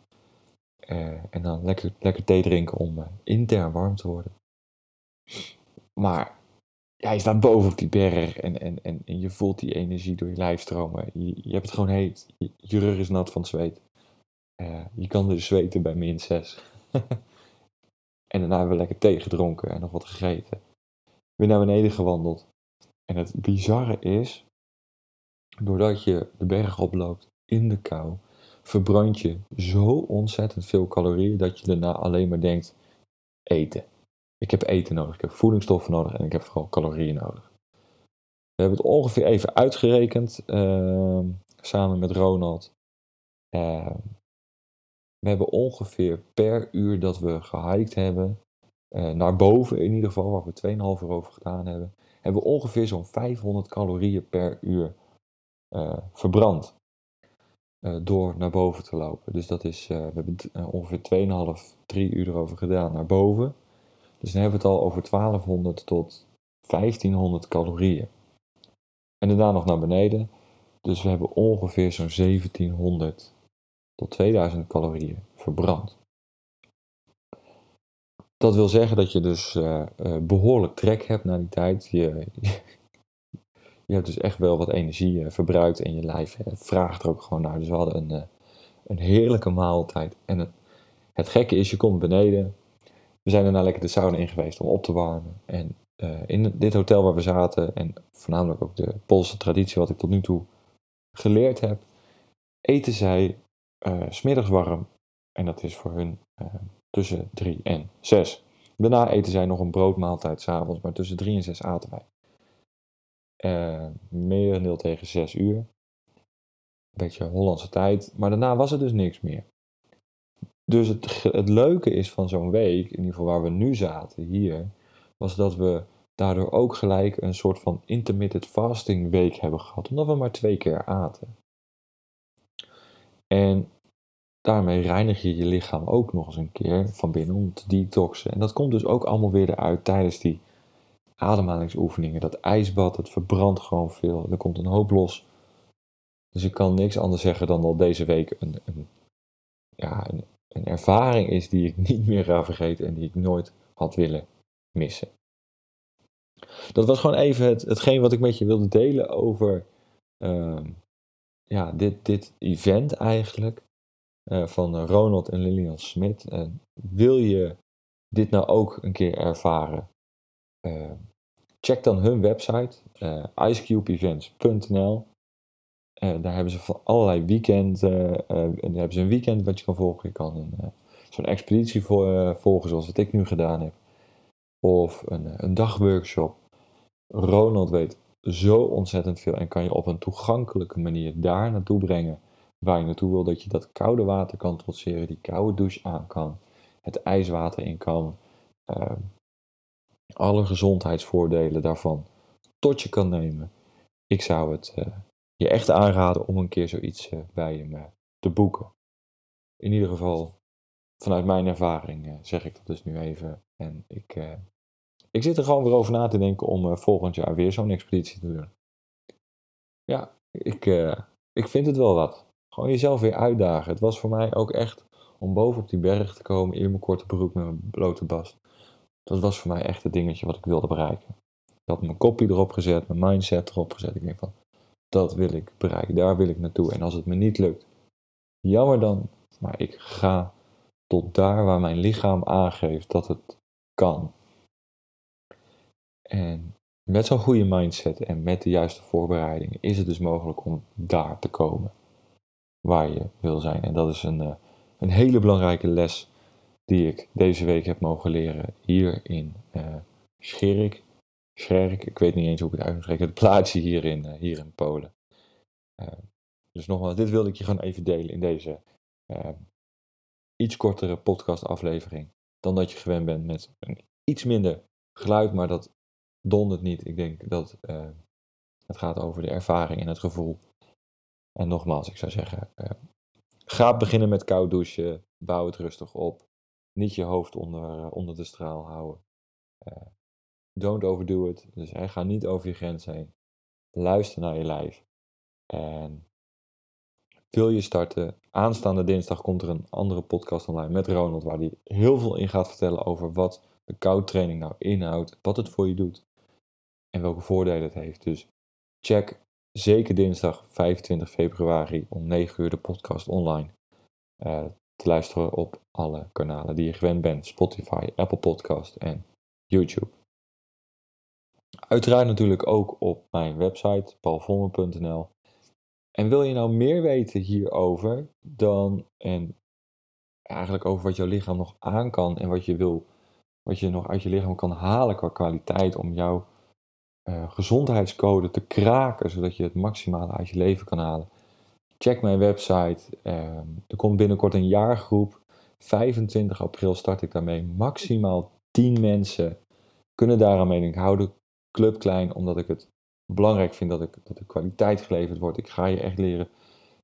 Uh, 0.89 1.13
en 1.31 1.43
dan 1.43 1.65
lekker, 1.65 1.93
lekker 2.01 2.25
thee 2.25 2.43
drinken 2.43 2.79
om 2.79 2.99
uh, 2.99 3.05
intern 3.25 3.73
warm 3.73 3.97
te 3.97 4.09
worden. 4.09 4.33
Maar 6.01 6.39
ja, 6.97 7.11
je 7.11 7.19
staat 7.19 7.41
boven 7.41 7.71
op 7.71 7.79
die 7.79 7.89
berg 7.89 8.37
en, 8.37 8.61
en, 8.61 8.83
en, 8.83 9.03
en 9.05 9.21
je 9.21 9.31
voelt 9.31 9.59
die 9.59 9.75
energie 9.75 10.15
door 10.15 10.29
je 10.29 10.37
lijf 10.37 10.61
stromen. 10.61 11.11
Je, 11.15 11.53
hebt 11.53 11.65
het 11.65 11.75
gewoon 11.75 11.89
heet. 11.89 12.27
Je, 12.57 12.79
rug 12.79 12.99
is 12.99 13.09
nat 13.09 13.33
van 13.33 13.41
het 13.41 13.51
zweet. 13.51 13.81
Je 14.95 15.07
kan 15.09 15.29
dus 15.29 15.47
zweten 15.47 15.83
bij 15.83 15.95
min 15.95 16.21
6. 16.21 16.63
en 18.35 18.41
daarna 18.41 18.59
hebben 18.59 18.77
we 18.77 18.83
lekker 18.83 18.99
thee 18.99 19.21
gedronken 19.21 19.71
en 19.71 19.81
nog 19.81 19.91
wat 19.91 20.05
gegeten. 20.05 20.67
Weer 21.39 21.49
naar 21.49 21.59
beneden 21.59 21.91
gewandeld. 21.91 22.47
En 23.05 23.17
het 23.17 23.33
bizarre 23.35 23.99
is, 23.99 24.45
doordat 25.63 26.03
je 26.03 26.31
de 26.39 26.47
berg 26.47 26.79
oploopt 26.79 27.27
in 27.45 27.69
de 27.69 27.81
kou, 27.81 28.17
verbrand 28.63 29.19
je 29.19 29.39
zo 29.57 29.99
ontzettend 29.99 30.67
veel 30.67 30.89
calorieën 30.89 31.37
dat 31.37 31.59
je 31.59 31.67
daarna 31.67 31.93
alleen 31.93 32.29
maar 32.29 32.41
denkt: 32.41 32.75
eten. 33.43 33.85
Ik 34.39 34.51
heb 34.51 34.63
eten 34.63 34.95
nodig, 34.95 35.15
ik 35.15 35.21
heb 35.21 35.31
voedingsstoffen 35.31 35.93
nodig 35.93 36.15
en 36.15 36.25
ik 36.25 36.33
heb 36.33 36.43
vooral 36.43 36.69
calorieën 36.69 37.15
nodig. 37.15 37.53
We 38.55 38.63
hebben 38.63 38.79
het 38.79 38.87
ongeveer 38.87 39.25
even 39.25 39.55
uitgerekend 39.55 40.43
uh, 40.47 41.21
samen 41.61 41.99
met 41.99 42.11
Ronald. 42.11 42.73
Uh, 43.57 43.95
we 45.19 45.29
hebben 45.29 45.49
ongeveer 45.49 46.19
per 46.35 46.69
uur 46.73 47.01
dat 47.01 47.19
we 47.19 47.43
gehiked 47.43 47.95
hebben, 47.95 48.41
uh, 48.91 49.11
naar 49.11 49.37
boven 49.37 49.79
in 49.79 49.93
ieder 49.93 50.13
geval, 50.13 50.31
waar 50.31 50.45
we 50.45 50.97
2,5 50.99 51.03
uur 51.03 51.11
over 51.11 51.33
gedaan 51.33 51.67
hebben, 51.67 51.95
hebben 52.21 52.43
we 52.43 52.49
ongeveer 52.49 52.87
zo'n 52.87 53.05
500 53.05 53.69
calorieën 53.69 54.29
per 54.29 54.59
uur 54.61 54.95
eh, 55.69 55.99
verbrand. 56.13 56.77
Uh, 57.87 58.01
door 58.03 58.35
naar 58.37 58.51
boven 58.51 58.85
te 58.85 58.97
lopen. 58.97 59.33
Dus 59.33 59.47
dat 59.47 59.65
is, 59.65 59.87
we 59.87 59.95
hebben 59.95 60.37
ongeveer 60.73 61.01
2,5, 61.59 61.87
3 61.87 62.11
uur 62.11 62.29
erover 62.29 62.59
gedaan 62.59 62.93
naar 62.93 63.07
boven. 63.07 63.55
Dus 64.19 64.33
dan 64.33 64.43
hebben 64.43 64.61
we 64.61 64.67
het 64.67 64.77
al 64.77 64.85
over 64.85 65.11
1200 65.11 65.87
tot 65.87 66.27
1500 66.67 67.49
calorieën. 67.49 68.09
En 69.19 69.29
daarna 69.29 69.53
nog 69.53 69.65
naar 69.65 69.79
beneden. 69.79 70.31
Dus 70.81 71.03
we 71.03 71.09
hebben 71.09 71.33
ongeveer 71.33 71.93
zo'n 71.93 72.11
1700 72.17 73.35
tot 73.95 74.11
2000 74.11 74.67
calorieën 74.67 75.19
verbrand. 75.35 75.97
Dat 78.39 78.55
wil 78.55 78.69
zeggen 78.69 78.97
dat 78.97 79.13
je 79.13 79.21
dus 79.21 79.55
uh, 79.55 79.87
uh, 79.97 80.17
behoorlijk 80.19 80.75
trek 80.75 81.03
hebt 81.03 81.25
na 81.25 81.39
die 81.39 81.49
tijd. 81.49 81.89
Je, 81.91 82.27
je 83.87 83.95
hebt 83.95 84.07
dus 84.07 84.19
echt 84.19 84.39
wel 84.39 84.59
wat 84.59 84.73
energie 84.73 85.21
uh, 85.21 85.31
verbruikt 85.31 85.81
en 85.81 85.95
je 85.95 86.03
lijf 86.03 86.39
vraagt 86.47 87.03
er 87.03 87.09
ook 87.09 87.23
gewoon 87.23 87.43
naar. 87.43 87.59
Dus 87.59 87.69
we 87.69 87.75
hadden 87.75 87.97
een, 87.97 88.27
een 88.87 88.99
heerlijke 88.99 89.51
maaltijd. 89.51 90.17
En 90.25 90.39
het, 90.39 90.51
het 91.13 91.29
gekke 91.29 91.57
is, 91.57 91.71
je 91.71 91.77
komt 91.77 91.99
beneden. 91.99 92.55
We 93.23 93.31
zijn 93.31 93.43
daarna 93.43 93.63
lekker 93.63 93.83
de 93.83 93.89
sauna 93.89 94.17
in 94.17 94.29
geweest 94.29 94.61
om 94.61 94.69
op 94.69 94.83
te 94.83 94.93
warmen. 94.93 95.41
En 95.45 95.77
in 96.27 96.53
dit 96.55 96.75
hotel 96.75 97.03
waar 97.03 97.15
we 97.15 97.21
zaten, 97.21 97.75
en 97.75 97.95
voornamelijk 98.11 98.63
ook 98.63 98.77
de 98.77 98.95
Poolse 99.07 99.37
traditie 99.37 99.81
wat 99.81 99.91
ik 99.91 99.99
tot 99.99 100.11
nu 100.11 100.21
toe 100.21 100.43
geleerd 101.17 101.61
heb, 101.61 101.81
eten 102.61 102.93
zij 102.93 103.39
smiddags 104.09 104.49
warm. 104.49 104.87
En 105.33 105.45
dat 105.45 105.63
is 105.63 105.77
voor 105.77 105.93
hun 105.93 106.19
tussen 106.91 107.31
3 107.35 107.61
en 107.63 107.91
6. 108.01 108.45
Daarna 108.77 109.11
eten 109.11 109.33
zij 109.33 109.47
nog 109.47 109.61
een 109.61 109.71
broodmaaltijd 109.71 110.41
s'avonds, 110.41 110.81
maar 110.81 110.93
tussen 110.93 111.17
3 111.17 111.37
en 111.37 111.43
6 111.43 111.63
aten 111.63 111.91
wij. 111.91 112.07
Uh, 113.45 113.87
merendeel 114.09 114.77
tegen 114.77 115.07
6 115.07 115.35
uur. 115.35 115.57
Een 115.57 117.07
beetje 117.07 117.25
Hollandse 117.25 117.69
tijd. 117.69 118.15
Maar 118.17 118.31
daarna 118.31 118.57
was 118.57 118.73
er 118.73 118.79
dus 118.79 118.93
niks 118.93 119.21
meer. 119.21 119.45
Dus 120.65 120.89
het, 120.89 121.23
het 121.23 121.49
leuke 121.49 121.91
is 121.91 122.13
van 122.13 122.29
zo'n 122.29 122.51
week, 122.51 122.91
in 122.91 122.97
ieder 122.97 123.15
geval 123.15 123.27
waar 123.27 123.43
we 123.43 123.51
nu 123.51 123.75
zaten, 123.75 124.23
hier, 124.23 124.71
was 125.17 125.37
dat 125.37 125.55
we 125.55 125.83
daardoor 126.15 126.51
ook 126.51 126.75
gelijk 126.75 127.17
een 127.17 127.35
soort 127.35 127.59
van 127.59 127.83
intermittent 127.85 128.47
fasting 128.47 129.11
week 129.11 129.35
hebben 129.35 129.61
gehad, 129.61 129.89
omdat 129.89 130.07
we 130.07 130.15
maar 130.15 130.33
twee 130.33 130.57
keer 130.57 130.85
aten. 130.85 131.37
En 133.27 133.69
daarmee 134.49 134.81
reinig 134.81 135.23
je 135.23 135.37
je 135.37 135.47
lichaam 135.47 135.87
ook 135.87 136.13
nog 136.13 136.27
eens 136.27 136.37
een 136.37 136.53
keer 136.53 136.89
van 136.89 137.11
binnen 137.11 137.37
om 137.37 137.53
te 137.55 137.69
detoxen. 137.69 138.31
En 138.31 138.39
dat 138.39 138.53
komt 138.53 138.71
dus 138.71 138.85
ook 138.85 139.05
allemaal 139.05 139.31
weer 139.31 139.51
eruit 139.51 139.85
tijdens 139.85 140.19
die 140.19 140.41
ademhalingsoefeningen. 141.17 142.21
Dat 142.21 142.41
ijsbad, 142.41 142.97
het 142.97 143.09
verbrandt 143.09 143.61
gewoon 143.61 143.91
veel. 143.91 144.27
Er 144.31 144.37
komt 144.37 144.59
een 144.59 144.67
hoop 144.67 144.91
los. 144.91 145.27
Dus 146.29 146.45
ik 146.45 146.53
kan 146.53 146.75
niks 146.75 146.99
anders 146.99 147.23
zeggen 147.23 147.47
dan 147.47 147.63
dat 147.63 147.79
deze 147.79 148.05
week 148.05 148.37
een, 148.39 148.55
een, 148.65 148.89
ja, 149.77 150.11
een, 150.11 150.25
een 150.49 150.65
ervaring 150.65 151.29
is 151.29 151.49
die 151.49 151.67
ik 151.67 151.77
niet 151.89 152.07
meer 152.07 152.25
ga 152.25 152.45
vergeten 152.45 152.87
en 152.87 152.95
die 152.95 153.05
ik 153.05 153.15
nooit 153.15 153.53
had 153.75 153.95
willen 153.95 154.27
missen. 154.79 155.09
Dat 156.73 156.87
was 156.87 157.01
gewoon 157.01 157.17
even 157.17 157.47
het, 157.47 157.63
hetgeen 157.63 158.01
wat 158.01 158.13
ik 158.13 158.21
met 158.21 158.39
je 158.39 158.45
wilde 158.45 158.69
delen 158.69 159.09
over 159.09 159.65
uh, 160.25 160.61
ja, 161.45 161.73
dit, 161.73 162.05
dit 162.07 162.33
event 162.39 162.93
eigenlijk. 162.93 163.67
Uh, 164.33 164.47
van 164.47 164.87
Ronald 164.87 165.29
en 165.29 165.39
Lilian 165.39 165.79
Smit. 165.79 166.33
Uh, 166.33 166.47
wil 166.91 167.17
je 167.17 167.57
dit 168.09 168.31
nou 168.31 168.47
ook 168.47 168.79
een 168.81 168.93
keer 168.93 169.19
ervaren? 169.19 169.89
Uh, 170.67 170.91
check 171.61 171.85
dan 171.85 171.99
hun 171.99 172.21
website, 172.21 172.79
icecubeevents.nl. 173.35 175.07
daar 175.95 176.35
hebben 176.35 176.51
ze 176.51 176.59
van 176.59 176.81
allerlei 176.85 177.25
weekend, 177.25 177.81
daar 177.81 178.25
hebben 178.27 178.93
ze 178.93 179.01
een 179.01 179.09
weekend 179.09 179.45
wat 179.45 179.59
je 179.59 179.65
kan 179.65 179.75
volgen. 179.75 180.09
Je 180.09 180.15
kan 180.15 180.51
zo'n 181.11 181.25
expeditie 181.25 181.85
volgen 181.85 182.69
zoals 182.69 182.87
wat 182.87 182.97
ik 182.97 183.13
nu 183.13 183.27
gedaan 183.27 183.61
heb. 183.61 183.73
Of 184.61 185.03
een, 185.07 185.45
een 185.45 185.55
dagworkshop. 185.55 186.35
Ronald 187.15 187.71
weet 187.71 187.97
zo 188.21 188.63
ontzettend 188.63 189.21
veel 189.21 189.35
en 189.35 189.49
kan 189.49 189.63
je 189.63 189.75
op 189.75 189.87
een 189.87 189.99
toegankelijke 189.99 190.81
manier 190.81 191.13
daar 191.21 191.51
naartoe 191.51 191.79
brengen 191.79 192.21
waar 192.59 192.79
je 192.79 192.85
naartoe 192.85 193.11
wil. 193.11 193.25
Dat 193.25 193.43
je 193.43 193.49
dat 193.49 193.73
koude 193.73 194.05
water 194.05 194.39
kan 194.39 194.57
trotseren, 194.57 195.07
die 195.07 195.21
koude 195.21 195.55
douche 195.55 195.81
aan 195.83 196.07
kan, 196.07 196.39
het 196.81 197.03
ijswater 197.03 197.63
in 197.63 197.77
kan, 197.79 198.19
uh, 198.67 198.97
alle 200.13 200.47
gezondheidsvoordelen 200.47 201.63
daarvan 201.63 202.07
tot 202.59 202.81
je 202.81 202.89
kan 202.89 203.09
nemen. 203.09 203.53
Ik 204.07 204.23
zou 204.23 204.53
het 204.53 204.75
uh, 204.79 204.97
je 205.37 205.49
echt 205.49 205.71
aanraden 205.71 206.27
om 206.27 206.37
een 206.37 206.49
keer 206.49 206.69
zoiets 206.69 207.11
uh, 207.11 207.21
bij 207.35 207.57
hem 207.57 207.75
uh, 207.75 207.85
te 208.19 208.31
boeken. 208.31 208.73
In 209.57 209.73
ieder 209.73 209.89
geval, 209.89 210.39
vanuit 211.03 211.25
mijn 211.25 211.47
ervaring 211.47 212.19
zeg 212.23 212.45
ik 212.45 212.55
dat 212.55 212.67
dus 212.67 212.85
nu 212.85 212.99
even. 212.99 213.43
En 213.57 213.85
ik 213.89 214.39
ik 215.11 215.23
zit 215.23 215.37
er 215.37 215.45
gewoon 215.45 215.65
weer 215.65 215.73
over 215.73 215.93
na 215.93 216.09
te 216.09 216.19
denken 216.19 216.47
om 216.47 216.79
volgend 216.79 217.15
jaar 217.15 217.35
weer 217.35 217.53
zo'n 217.53 217.71
expeditie 217.71 218.21
te 218.21 218.33
doen. 218.33 218.49
Ja, 219.85 220.15
ik, 220.31 220.67
ik 221.33 221.49
vind 221.49 221.67
het 221.67 221.77
wel 221.77 221.95
wat. 221.95 222.28
Gewoon 222.59 222.73
jezelf 222.73 223.01
weer 223.01 223.15
uitdagen. 223.15 223.73
Het 223.73 223.81
was 223.81 224.01
voor 224.01 224.11
mij 224.11 224.35
ook 224.35 224.51
echt 224.51 224.85
om 225.19 225.35
boven 225.35 225.63
op 225.63 225.69
die 225.69 225.79
berg 225.79 226.15
te 226.15 226.23
komen 226.23 226.57
in 226.57 226.69
mijn 226.69 226.79
korte 226.79 227.07
broek 227.07 227.35
met 227.35 227.45
mijn 227.45 227.71
blote 227.71 228.05
bast. 228.05 228.37
Dat 229.03 229.21
was 229.21 229.39
voor 229.39 229.53
mij 229.53 229.63
echt 229.63 229.83
het 229.83 229.93
dingetje 229.93 230.27
wat 230.27 230.37
ik 230.37 230.45
wilde 230.45 230.67
bereiken. 230.67 231.15
Ik 231.47 231.75
had 231.75 231.83
mijn 231.83 231.97
kopie 231.97 232.29
erop 232.29 232.53
gezet, 232.53 232.89
mijn 232.89 233.01
mindset 233.01 233.51
erop 233.51 233.73
gezet. 233.73 233.95
Ik 233.95 234.05
denk 234.05 234.19
van, 234.19 234.33
dat 234.89 235.15
wil 235.15 235.33
ik 235.33 235.53
bereiken, 235.59 235.95
daar 235.95 236.17
wil 236.17 236.29
ik 236.29 236.39
naartoe. 236.39 236.73
En 236.73 236.83
als 236.83 236.95
het 236.95 237.07
me 237.07 237.15
niet 237.15 237.39
lukt, 237.39 237.67
jammer 238.41 238.81
dan, 238.81 239.09
maar 239.41 239.61
ik 239.61 239.75
ga 239.79 240.33
tot 240.87 241.15
daar 241.15 241.45
waar 241.45 241.61
mijn 241.61 241.79
lichaam 241.79 242.25
aangeeft 242.25 242.91
dat 242.91 243.09
het 243.09 243.37
kan. 243.75 244.13
En 246.03 246.55
met 246.91 247.07
zo'n 247.07 247.19
goede 247.19 247.45
mindset 247.45 248.01
en 248.01 248.23
met 248.23 248.43
de 248.43 248.51
juiste 248.51 248.83
voorbereidingen 248.83 249.59
is 249.61 249.79
het 249.79 249.87
dus 249.87 249.99
mogelijk 249.99 250.45
om 250.45 250.63
daar 250.75 251.19
te 251.19 251.29
komen 251.29 251.73
waar 252.61 252.91
je 252.91 253.07
wil 253.21 253.41
zijn. 253.41 253.63
En 253.63 253.73
dat 253.73 253.89
is 253.95 254.03
een, 254.03 254.21
uh, 254.21 254.35
een 254.79 254.91
hele 254.91 255.21
belangrijke 255.21 255.69
les 255.69 256.11
die 256.65 256.89
ik 256.89 257.09
deze 257.13 257.45
week 257.45 257.65
heb 257.65 257.81
mogen 257.81 258.11
leren 258.11 258.55
hier 258.61 259.01
in 259.03 259.35
uh, 259.53 259.77
Scherik. 260.19 260.87
Scherk, 261.35 261.85
ik 261.85 261.99
weet 261.99 262.15
niet 262.15 262.27
eens 262.27 262.41
hoe 262.41 262.51
ik 262.53 262.57
het 262.57 262.67
uit 262.67 262.75
moet 262.75 262.83
spreken, 262.83 263.05
het 263.07 263.15
plaatsje 263.15 263.59
hier 263.59 263.85
in, 263.85 264.05
uh, 264.05 264.13
hier 264.13 264.39
in 264.39 264.53
Polen. 264.55 264.95
dus 266.53 266.67
nogmaals, 266.67 266.95
dit 266.95 267.11
wilde 267.11 267.29
ik 267.29 267.35
je 267.35 267.45
gewoon 267.45 267.61
even 267.61 267.85
delen 267.85 268.09
in 268.09 268.21
deze 268.21 268.61
iets 270.37 270.57
kortere 270.57 270.97
podcast 270.97 271.45
aflevering 271.45 272.09
dan 272.41 272.55
dat 272.55 272.73
je 272.73 272.79
gewend 272.79 273.05
bent 273.05 273.25
met 273.25 273.51
een 273.59 273.79
iets 274.05 274.25
minder 274.25 274.63
geluid, 274.93 275.33
maar 275.33 275.49
dat 275.49 275.73
dondert 276.21 276.63
niet. 276.63 276.87
Ik 276.87 276.97
denk 276.97 277.29
dat 277.29 277.59
het 278.67 278.77
gaat 278.77 278.99
over 278.99 279.23
de 279.23 279.31
ervaring 279.31 279.81
en 279.81 279.89
het 279.89 279.99
gevoel. 279.99 280.39
En 281.39 281.49
nogmaals, 281.49 281.89
ik 281.89 281.97
zou 281.97 282.11
zeggen, 282.11 282.51
uh, 282.57 282.71
ga 283.45 283.77
beginnen 283.77 284.09
met 284.09 284.25
koud 284.25 284.51
douchen. 284.51 285.05
Bouw 285.19 285.47
het 285.47 285.57
rustig 285.57 285.95
op. 285.95 286.27
Niet 286.73 286.95
je 286.95 287.03
hoofd 287.03 287.37
onder, 287.37 287.79
uh, 287.79 287.87
onder 287.91 288.17
de 288.17 288.25
straal 288.25 288.67
houden. 288.67 289.03
don't 290.53 290.85
overdo 290.85 291.27
it. 291.27 291.49
Dus 291.55 291.71
ga 291.75 292.03
niet 292.03 292.27
over 292.27 292.49
je 292.49 292.55
grens 292.55 292.85
heen. 292.85 293.15
Luister 293.71 294.21
naar 294.21 294.37
je 294.37 294.45
lijf. 294.45 294.85
En 295.47 296.07
wil 297.31 297.49
je 297.49 297.61
starten? 297.61 298.21
Aanstaande 298.31 298.85
dinsdag 298.85 299.21
komt 299.21 299.43
er 299.43 299.49
een 299.49 299.67
andere 299.71 300.03
podcast 300.03 300.49
online 300.49 300.73
met 300.73 300.87
Ronald, 300.87 301.23
waar 301.23 301.39
hij 301.39 301.53
heel 301.65 301.99
veel 301.99 302.17
in 302.17 302.29
gaat 302.29 302.49
vertellen 302.49 302.87
over 302.87 303.13
wat 303.13 303.43
de 303.65 303.75
koudtraining 303.75 304.41
nou 304.41 304.55
inhoudt, 304.59 305.19
wat 305.23 305.37
het 305.37 305.49
voor 305.49 305.69
je 305.69 305.75
doet 305.75 306.07
en 306.91 307.03
welke 307.03 307.21
voordelen 307.21 307.63
het 307.63 307.75
heeft. 307.75 308.03
Dus 308.03 308.29
check 308.81 309.27
zeker 309.59 309.95
dinsdag 309.95 310.45
25 310.49 311.11
februari 311.11 311.87
om 311.89 312.07
9 312.07 312.45
uur 312.45 312.51
de 312.51 312.57
podcast 312.57 313.09
online. 313.09 313.49
Uh, 314.27 314.45
te 314.77 314.89
luisteren 314.89 315.33
op 315.33 315.61
alle 315.71 316.09
kanalen 316.13 316.57
die 316.57 316.65
je 316.65 316.73
gewend 316.73 317.01
bent: 317.01 317.27
Spotify, 317.27 317.87
Apple 317.97 318.19
Podcast 318.19 318.77
en 318.77 319.05
YouTube. 319.47 319.91
Uiteraard 321.69 322.07
natuurlijk 322.07 322.47
ook 322.47 322.77
op 322.79 323.07
mijn 323.11 323.37
website 323.37 323.97
paulvolmer.nl. 324.01 325.09
En 325.91 326.09
wil 326.09 326.23
je 326.23 326.35
nou 326.35 326.53
meer 326.53 326.83
weten 326.83 327.21
hierover 327.21 328.09
dan 328.21 328.87
en 328.97 329.37
eigenlijk 330.23 330.65
over 330.65 330.85
wat 330.85 330.97
jouw 330.97 331.07
lichaam 331.07 331.37
nog 331.37 331.57
aan 331.59 331.91
kan 331.91 332.19
en 332.19 332.29
wat 332.29 332.45
je 332.45 332.57
wil, 332.57 332.87
wat 333.43 333.59
je 333.59 333.69
nog 333.69 333.89
uit 333.89 334.03
je 334.03 334.09
lichaam 334.09 334.35
kan 334.35 334.51
halen 334.51 334.97
qua 334.97 335.09
kwaliteit 335.09 335.77
om 335.77 335.95
jouw 335.95 336.27
uh, 337.09 337.31
gezondheidscode 337.31 338.31
te 338.31 338.41
kraken, 338.41 339.11
zodat 339.11 339.37
je 339.37 339.43
het 339.43 339.55
maximale 339.55 340.13
uit 340.13 340.29
je 340.29 340.37
leven 340.37 340.67
kan 340.67 340.79
halen. 340.79 341.09
Check 341.79 342.03
mijn 342.03 342.19
website. 342.19 342.83
Uh, 343.03 343.13
er 343.67 343.77
komt 343.77 343.97
binnenkort 343.97 344.35
een 344.35 344.49
jaargroep. 344.49 345.21
25 345.59 346.43
april 346.43 346.75
start 346.75 347.03
ik 347.03 347.13
daarmee. 347.13 347.43
Maximaal 347.43 348.31
10 348.51 348.81
mensen 348.81 349.39
kunnen 349.95 350.19
daaraan 350.19 350.49
meedoen. 350.49 350.69
Ik 350.69 350.75
hou 350.75 350.97
de 350.97 351.11
club 351.51 351.79
klein 351.79 352.15
omdat 352.15 352.37
ik 352.37 352.47
het 352.47 352.69
belangrijk 353.13 353.55
vind 353.55 353.71
dat, 353.71 353.83
ik, 353.83 353.97
dat 354.05 354.17
de 354.17 354.25
kwaliteit 354.25 354.81
geleverd 354.81 355.19
wordt. 355.19 355.39
Ik 355.39 355.49
ga 355.49 355.67
je 355.67 355.81
echt 355.81 355.99
leren 355.99 356.29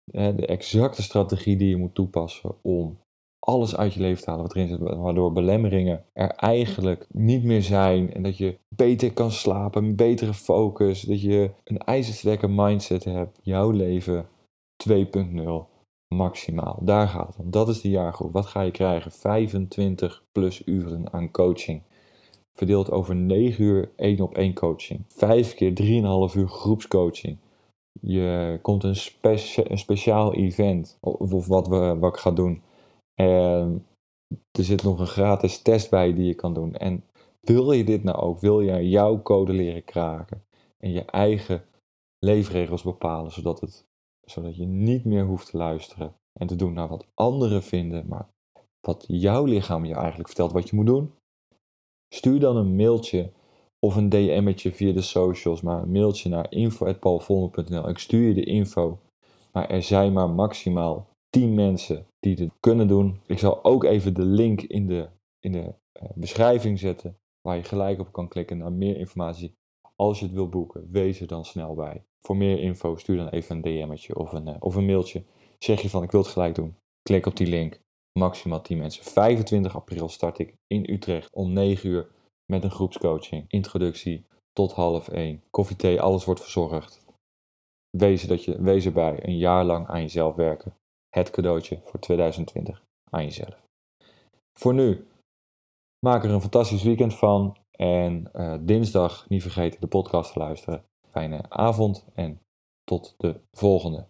de 0.05 0.47
exacte 0.47 1.03
strategie 1.03 1.57
die 1.57 1.69
je 1.69 1.77
moet 1.77 1.95
toepassen 1.95 2.55
om 2.63 2.99
alles 3.45 3.77
uit 3.77 3.95
je 3.95 4.01
leven 4.01 4.23
te 4.25 4.31
halen 4.31 4.47
wat 4.47 4.55
erin 4.55 4.69
zit, 4.69 4.79
waardoor 4.79 5.33
belemmeringen 5.33 6.05
er 6.13 6.31
eigenlijk 6.31 7.07
niet 7.11 7.45
meer 7.45 7.63
zijn 7.63 8.15
en 8.15 8.23
dat 8.23 8.37
je 8.37 8.59
beter 8.69 9.13
kan 9.13 9.31
slapen, 9.31 9.85
een 9.85 9.97
betere 9.97 10.35
focus, 10.35 11.01
dat 11.01 11.23
je 11.23 11.51
een 11.65 11.79
ijzersterke 11.79 12.49
mindset 12.49 13.05
hebt, 13.05 13.39
jouw 13.43 13.71
leven 13.71 14.27
2.0 14.91 15.73
maximaal. 16.15 16.79
Daar 16.83 17.09
gaat 17.09 17.27
het 17.27 17.37
om. 17.39 17.51
Dat 17.51 17.69
is 17.69 17.81
de 17.81 17.91
jaargroep. 17.91 18.33
Wat 18.33 18.47
ga 18.47 18.61
je 18.61 18.71
krijgen? 18.71 19.13
25 19.13 20.25
plus 20.33 20.63
uren 20.67 21.13
aan 21.13 21.31
coaching. 21.31 21.83
Verdeeld 22.53 22.91
over 22.91 23.17
9 23.17 23.65
uur 23.65 23.91
1 23.97 24.21
op 24.21 24.35
1 24.35 24.55
coaching. 24.55 25.05
5 25.09 25.55
keer 25.55 25.73
3,5 26.31 26.37
uur 26.37 26.49
groepscoaching. 26.49 27.39
Je 28.01 28.59
komt 28.63 28.85
een, 28.85 28.97
een 29.65 29.79
speciaal 29.79 30.35
event, 30.35 30.99
of, 31.01 31.47
wat, 31.47 31.69
we, 31.69 31.97
wat 31.99 32.15
ik 32.15 32.21
ga 32.21 32.31
doen. 32.31 32.63
En 33.15 33.87
er 34.51 34.65
zit 34.65 34.83
nog 34.83 34.99
een 34.99 35.07
gratis 35.07 35.63
test 35.63 35.91
bij 35.91 36.15
die 36.15 36.27
je 36.27 36.35
kan 36.35 36.55
doen. 36.55 36.75
En 36.75 37.05
wil 37.41 37.73
je 37.73 37.85
dit 37.85 38.05
nou 38.05 38.19
ook? 38.19 38.41
Wil 38.41 38.61
je 38.61 38.89
jouw 38.89 39.23
code 39.23 39.53
leren 39.53 39.85
kraken? 39.85 40.45
En 40.79 40.93
je 40.93 41.05
eigen 41.05 41.65
leefregels 42.19 42.83
bepalen, 42.83 43.33
zodat, 43.33 43.61
het, 43.61 43.87
zodat 44.25 44.57
je 44.57 44.67
niet 44.67 45.05
meer 45.05 45.25
hoeft 45.25 45.51
te 45.51 45.57
luisteren 45.57 46.15
en 46.33 46.47
te 46.47 46.57
doen 46.57 46.73
naar 46.73 46.89
wat 46.89 47.07
anderen 47.15 47.63
vinden, 47.63 48.07
maar 48.09 48.29
wat 48.81 49.05
jouw 49.07 49.45
lichaam 49.45 49.85
je 49.85 49.95
eigenlijk 49.95 50.29
vertelt 50.29 50.53
wat 50.53 50.69
je 50.69 50.77
moet 50.77 50.87
doen? 50.87 51.13
Stuur 52.15 52.41
dan 52.41 52.57
een 52.57 52.77
mailtje 52.77 53.33
of 53.79 53.97
een 53.97 54.09
DM'tje 54.09 54.73
via 54.73 54.93
de 54.93 55.03
socials, 55.03 55.61
maar 55.61 55.83
een 55.83 55.93
mailtje 55.93 56.29
naar 56.29 56.53
info.paulvolmer.nl. 56.53 57.89
Ik 57.89 57.99
stuur 57.99 58.29
je 58.29 58.35
de 58.35 58.45
info, 58.45 58.99
maar 59.53 59.71
er 59.71 59.83
zijn 59.83 60.13
maar 60.13 60.31
maximaal 60.31 61.09
10 61.31 61.55
mensen 61.55 62.07
die 62.25 62.37
dit 62.37 62.51
kunnen 62.61 62.89
doen. 62.89 63.21
Ik 63.27 63.39
zal 63.39 63.65
ook 63.65 63.85
even 63.85 64.15
de 64.15 64.25
link 64.25 64.61
in 64.61 64.87
de, 64.87 65.09
in 65.41 65.53
de 65.53 65.75
uh, 66.03 66.09
beschrijving 66.15 66.79
zetten, 66.79 67.19
waar 67.41 67.57
je 67.57 67.63
gelijk 67.63 68.01
op 68.01 68.13
kan 68.13 68.29
klikken 68.29 68.59
naar 68.59 68.73
meer 68.73 68.97
informatie. 68.97 69.57
Als 69.97 70.19
je 70.19 70.25
het 70.25 70.35
wil 70.35 70.49
boeken, 70.49 70.89
wees 70.91 71.21
er 71.21 71.27
dan 71.27 71.45
snel 71.45 71.75
bij. 71.75 72.05
Voor 72.21 72.37
meer 72.37 72.61
info 72.61 72.97
stuur 72.97 73.17
dan 73.17 73.29
even 73.29 73.57
een 73.57 73.63
DM'tje 73.63 74.17
of 74.17 74.33
een, 74.33 74.49
uh, 74.49 74.55
of 74.59 74.75
een 74.75 74.87
mailtje. 74.87 75.25
Zeg 75.59 75.83
je 75.83 75.91
van 75.91 76.03
ik 76.03 76.11
wil 76.11 76.21
het 76.21 76.31
gelijk 76.31 76.55
doen. 76.55 76.77
Klik 77.03 77.27
op 77.27 77.37
die 77.37 77.47
link. 77.47 77.81
Maximaal 78.19 78.61
10 78.61 78.79
mensen. 78.79 79.05
25 79.05 79.77
april 79.77 80.09
start 80.09 80.39
ik 80.39 80.57
in 80.67 80.91
Utrecht 80.91 81.33
om 81.33 81.53
9 81.53 81.89
uur 81.89 82.11
met 82.47 82.65
een 82.65 82.71
groepscoaching. 82.71 83.45
Introductie 83.49 84.27
tot 84.53 84.73
half 84.73 85.09
1. 85.09 85.43
Koffie, 85.51 85.77
thee, 85.77 86.01
alles 86.01 86.25
wordt 86.25 86.41
verzorgd. 86.41 87.05
Wees, 87.91 88.27
dat 88.27 88.45
je, 88.45 88.63
wees 88.63 88.87
erbij. 88.87 89.27
Een 89.27 89.39
jaar 89.39 89.65
lang 89.65 89.87
aan 89.87 90.01
jezelf 90.01 90.35
werken. 90.35 90.75
Het 91.15 91.31
cadeautje 91.31 91.81
voor 91.85 92.01
2020 92.01 92.83
aan 93.11 93.25
jezelf. 93.25 93.63
Voor 94.59 94.75
nu, 94.75 95.07
maak 95.99 96.25
er 96.25 96.31
een 96.31 96.41
fantastisch 96.41 96.83
weekend 96.83 97.15
van. 97.15 97.57
En 97.71 98.31
uh, 98.33 98.57
dinsdag 98.61 99.29
niet 99.29 99.43
vergeten 99.43 99.81
de 99.81 99.87
podcast 99.87 100.33
te 100.33 100.39
luisteren. 100.39 100.85
Fijne 101.11 101.51
avond 101.51 102.05
en 102.15 102.41
tot 102.85 103.15
de 103.17 103.41
volgende. 103.53 104.09